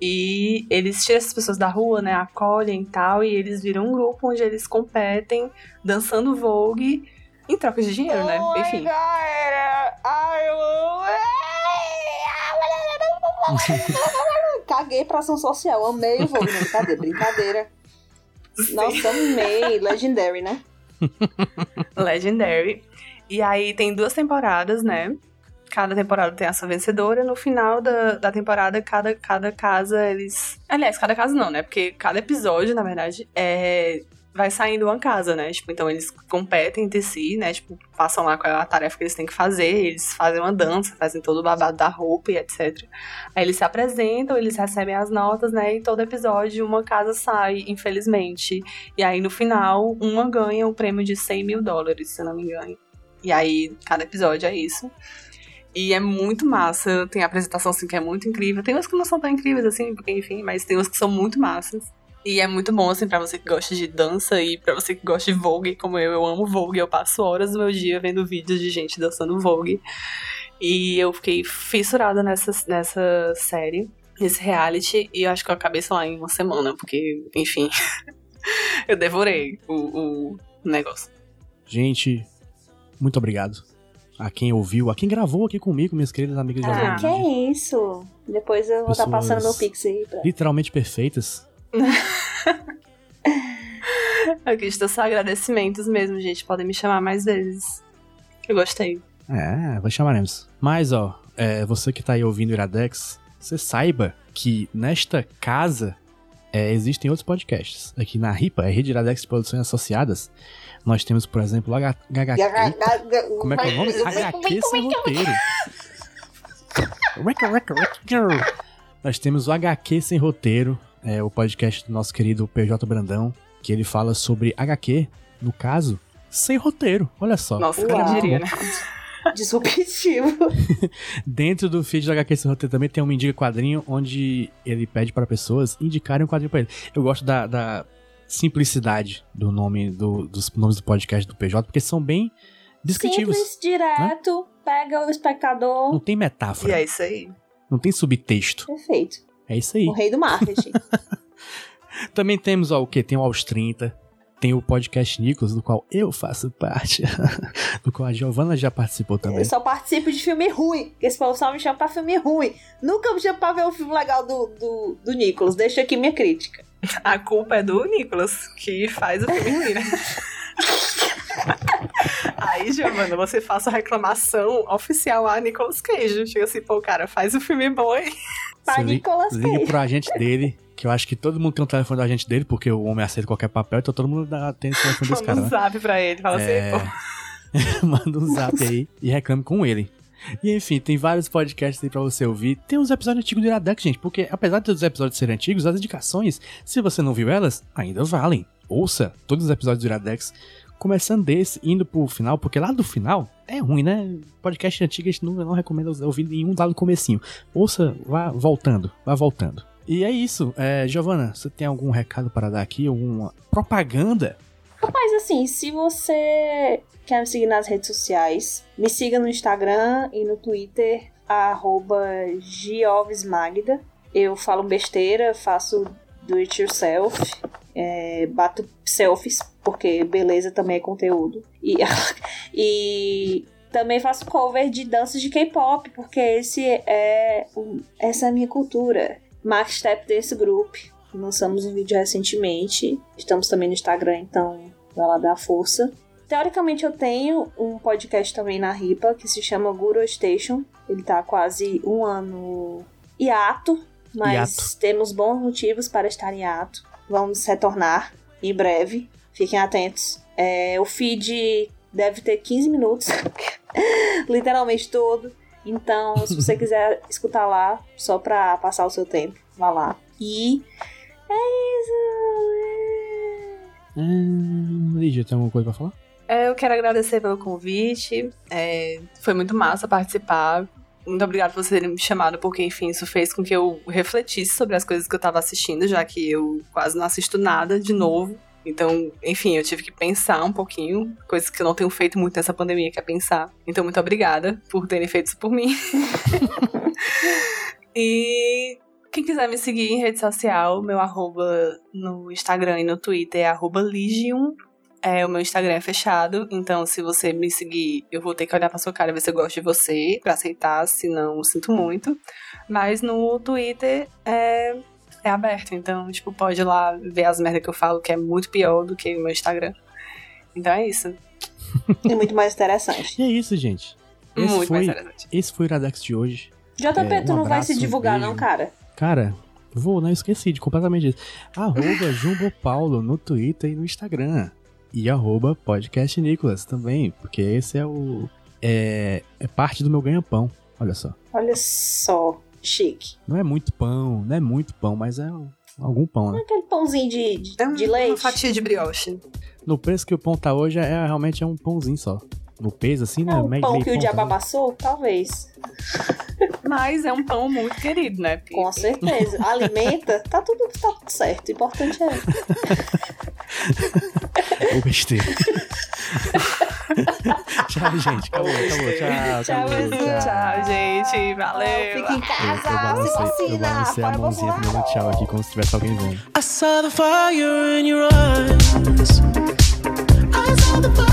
[0.00, 2.12] E eles tiram essas pessoas da rua, né?
[2.14, 5.48] Acolhem e tal, e eles viram um grupo onde eles competem
[5.84, 7.04] dançando Vogue
[7.52, 8.38] em troca de dinheiro, né?
[8.56, 8.84] Enfim.
[14.66, 17.68] Caguei pra ação social, amei o Vogue, não, brincadeira, brincadeira.
[18.72, 19.78] Nossa, amei.
[19.78, 20.60] Legendary, né?
[21.96, 22.84] Legendary.
[23.28, 25.16] E aí tem duas temporadas, né?
[25.70, 27.24] Cada temporada tem a sua vencedora.
[27.24, 30.60] No final da, da temporada, cada, cada casa eles.
[30.68, 31.62] Aliás, cada casa não, né?
[31.62, 34.02] Porque cada episódio, na verdade, é.
[34.34, 35.50] Vai saindo uma casa, né?
[35.50, 37.52] Tipo, então eles competem entre si, né?
[37.52, 40.52] Tipo, passam lá qual é a tarefa que eles têm que fazer, eles fazem uma
[40.52, 42.88] dança, fazem todo o babado da roupa e etc.
[43.34, 45.76] Aí eles se apresentam, eles recebem as notas, né?
[45.76, 48.60] E todo episódio uma casa sai, infelizmente.
[48.96, 52.44] E aí, no final, uma ganha o prêmio de 100 mil dólares, se não me
[52.44, 52.78] engano.
[53.22, 54.90] E aí, cada episódio é isso.
[55.74, 57.06] E é muito massa.
[57.06, 58.62] Tem apresentação, assim, que é muito incrível.
[58.62, 61.08] Tem umas que não são tão incríveis, assim, porque, enfim, mas tem umas que são
[61.08, 61.92] muito massas.
[62.24, 65.04] E é muito bom, assim, pra você que gosta de dança e pra você que
[65.04, 66.12] gosta de Vogue, como eu.
[66.12, 66.78] Eu amo Vogue.
[66.78, 69.80] Eu passo horas do meu dia vendo vídeos de gente dançando Vogue.
[70.60, 75.10] E eu fiquei fissurada nessa, nessa série, nesse reality.
[75.12, 77.68] E eu acho que eu acabei, sei lá, em uma semana, porque, enfim,
[78.86, 79.74] eu devorei o,
[80.32, 81.10] o negócio.
[81.66, 82.24] Gente,
[83.00, 83.64] muito obrigado
[84.18, 86.94] a quem ouviu, a quem gravou aqui comigo, minhas queridas amigas de Ah.
[87.00, 88.04] Que é isso?
[88.28, 90.20] Depois eu vou estar Pessoas- passando meu pix aí pra.
[90.24, 91.50] Literalmente perfeitas.
[94.44, 96.44] Aqui estão só agradecimentos mesmo, gente.
[96.44, 97.82] Podem me chamar mais vezes.
[98.48, 99.00] Eu gostei.
[99.28, 100.48] É, vai chamaremos.
[100.60, 105.96] Mas, ó, é, você que tá aí ouvindo o Iradex, você saiba que nesta casa
[106.52, 107.94] é, existem outros podcasts.
[107.98, 110.30] Aqui na RIPA, é Rede Iradex de Produções Associadas,
[110.84, 112.42] nós temos, por exemplo, o H- HQ.
[113.40, 113.92] Como é que é o nome?
[113.92, 115.30] HQ sem roteiro.
[119.04, 123.32] Nós temos o HQ sem roteiro, é o podcast do nosso querido PJ Brandão,
[123.62, 125.06] que ele fala sobre HQ,
[125.40, 125.98] no caso,
[126.30, 127.08] sem roteiro.
[127.20, 127.58] Olha só.
[127.58, 128.46] Nossa, quem diria, né?
[129.34, 130.48] Disruptivo.
[131.26, 135.12] Dentro do feed do HQ Sem Roteiro também tem um Indica Quadrinho, onde ele pede
[135.12, 136.68] para pessoas indicarem um quadrinho pra ele.
[136.94, 137.84] Eu gosto da, da
[138.26, 142.32] simplicidade do nome do- dos nomes do podcast do PJ, porque são bem
[142.84, 143.36] descritivos.
[143.36, 145.92] Simples, direto, pega o espectador.
[145.92, 147.30] Não tem E metáfora, é isso aí.
[147.70, 148.66] não tem subtexto.
[148.66, 149.18] Perfeito.
[149.48, 149.86] É isso aí.
[149.86, 150.72] O rei do marketing.
[152.14, 153.02] Também temos ó, o que?
[153.02, 153.96] Tem o Aos 30,
[154.40, 157.04] tem o podcast Nicolas, do qual eu faço parte,
[157.84, 159.38] do qual a Giovana já participou também.
[159.38, 160.92] Eu só participo de filme ruim.
[161.00, 162.52] Esse povo só me chama pra filme ruim.
[162.82, 165.54] Nunca me chama pra ver um filme legal do, do, do Nicolas.
[165.54, 166.64] Deixa aqui minha crítica.
[167.04, 169.82] A culpa é do Nicolas, que faz o filme ruim, né?
[172.36, 176.26] Aí, Giovana, você faça a reclamação oficial a Nicolas Cage.
[176.26, 178.12] Chega assim, pô, cara, faz o filme bom aí.
[178.64, 179.66] Pra Nicolas Ligue Cage.
[179.66, 182.44] pro agente dele, que eu acho que todo mundo tem um telefone do agente dele,
[182.44, 184.28] porque o homem aceita qualquer papel, então todo mundo
[184.58, 185.48] tem esse telefone desse Manda cara, um né?
[185.48, 186.20] zap pra ele.
[186.22, 186.70] Fala É.
[186.70, 186.84] assim,
[187.82, 187.86] pô.
[187.86, 189.90] Manda um zap aí e reclame com ele.
[190.42, 192.56] E enfim, tem vários podcasts aí pra você ouvir.
[192.68, 196.40] Tem uns episódios antigos do Iradex, gente, porque apesar dos episódios serem antigos, as indicações,
[196.64, 198.46] se você não viu elas, ainda valem.
[198.68, 200.32] Ouça todos os episódios do Iradex,
[200.82, 204.18] começando desse, indo pro final, porque lá do final é ruim, né?
[204.42, 207.20] Podcast antigo a gente não, não recomenda ouvir nenhum lá no comecinho.
[207.54, 209.62] Ouça, vá voltando, vá voltando.
[209.86, 210.52] E é isso.
[210.56, 212.88] É, Giovana, você tem algum recado para dar aqui?
[212.88, 214.36] Alguma propaganda?
[214.82, 220.24] Mas assim, se você quer me seguir nas redes sociais, me siga no Instagram e
[220.24, 222.04] no Twitter, arroba
[222.40, 223.80] giovesmagda.
[224.12, 225.86] Eu falo besteira, faço
[226.22, 227.18] do it yourself,
[227.74, 231.42] é, bato selfies, porque beleza também é conteúdo.
[231.62, 231.76] E,
[232.54, 237.46] e também faço cover de danças de K-pop, porque esse é
[237.98, 239.18] essa é a minha cultura.
[239.42, 240.78] Max Step desse grupo.
[241.12, 242.98] Lançamos um vídeo recentemente.
[243.18, 245.92] Estamos também no Instagram, então vai lá dar força.
[246.28, 250.62] Teoricamente eu tenho um podcast também na RIPA que se chama Guru Station.
[250.88, 252.84] Ele tá quase um ano
[253.20, 253.78] hiato,
[254.14, 254.76] mas Hiato.
[254.78, 256.82] temos bons motivos para estar em hiato.
[257.08, 259.08] Vamos retornar em breve.
[259.32, 260.20] Fiquem atentos.
[260.36, 263.08] É, o feed deve ter 15 minutos.
[264.28, 265.32] Literalmente todo.
[265.64, 269.96] Então, se você quiser escutar lá, só pra passar o seu tempo, vá lá.
[270.20, 270.62] E
[271.28, 271.34] é
[271.80, 271.92] isso.
[273.96, 275.92] Hum, Lígia, tem alguma coisa pra falar?
[276.28, 278.30] É, eu quero agradecer pelo convite.
[278.50, 280.66] É, foi muito massa participar.
[281.06, 284.76] Muito obrigada por terem me chamado, porque, enfim, isso fez com que eu refletisse sobre
[284.76, 288.38] as coisas que eu tava assistindo, já que eu quase não assisto nada de novo.
[288.64, 292.36] Então, enfim, eu tive que pensar um pouquinho, coisas que eu não tenho feito muito
[292.36, 293.50] nessa pandemia, que é pensar.
[293.66, 295.74] Então, muito obrigada por terem feito isso por mim.
[297.96, 298.78] e
[299.12, 303.46] quem quiser me seguir em rede social, meu arroba no Instagram e no Twitter é
[303.46, 304.54] arroba Ligium.
[305.02, 308.54] É, o meu Instagram é fechado, então se você me seguir, eu vou ter que
[308.54, 311.42] olhar pra sua cara e ver se eu gosto de você, pra aceitar, se não,
[311.42, 312.16] sinto muito.
[312.68, 314.76] Mas no Twitter é,
[315.24, 318.16] é aberto, então, tipo, pode ir lá ver as merdas que eu falo, que é
[318.16, 319.72] muito pior do que o meu Instagram.
[320.54, 321.12] Então é isso.
[322.08, 323.20] É muito mais interessante.
[323.20, 323.96] E é isso, gente.
[324.36, 325.28] Esse muito foi, mais interessante.
[325.32, 326.50] esse foi o Iradex de hoje.
[326.76, 328.26] JP, É, um tu não vai abraço, se divulgar, beijo.
[328.28, 328.70] não, cara?
[328.94, 329.34] Cara,
[329.72, 331.18] vou, não esqueci de completamente isso.
[331.56, 334.50] Arroba Jumbo Paulo no Twitter e no Instagram.
[334.92, 338.28] E arroba Podcast Nicolas também, porque esse é o.
[338.60, 340.50] É, é parte do meu ganha-pão.
[340.78, 341.12] Olha só.
[341.32, 343.16] Olha só, chique.
[343.26, 345.48] Não é muito pão, não é muito pão, mas é um-
[345.80, 346.40] algum pão, né?
[346.44, 348.20] Aquele pãozinho de, de, É de uma leite.
[348.20, 349.18] fatia de brioche.
[349.66, 352.20] No preço que o pão tá hoje, é realmente é um pãozinho só.
[352.62, 353.32] No peso, assim, né?
[353.32, 354.72] É um meio- pão meio que o diabo amassou?
[354.72, 355.48] Talvez.
[356.68, 358.36] Mas é um pão muito querido, né?
[358.36, 359.36] Porque- Com certeza.
[359.44, 361.48] Alimenta, tá tudo, tá tudo certo.
[361.48, 362.06] O importante é.
[364.76, 365.24] Ô, besteira.
[367.68, 368.28] tchau, gente.
[368.28, 368.92] Acabou, acabou.
[368.92, 369.76] Tchau, Tchau, acabou.
[369.90, 370.20] pessoal.
[370.22, 371.34] Tchau, gente.
[371.34, 371.96] Valeu.
[371.96, 373.68] Fica em Eu, eu casa, se balancei, eu vacina.
[373.68, 374.72] balancei a mãozinha Bolsonaro.
[374.72, 376.14] dando tchau aqui, como se tivesse alguém vendo.
[376.38, 379.20] I saw the fire in your eyes.
[380.34, 381.11] I saw the fire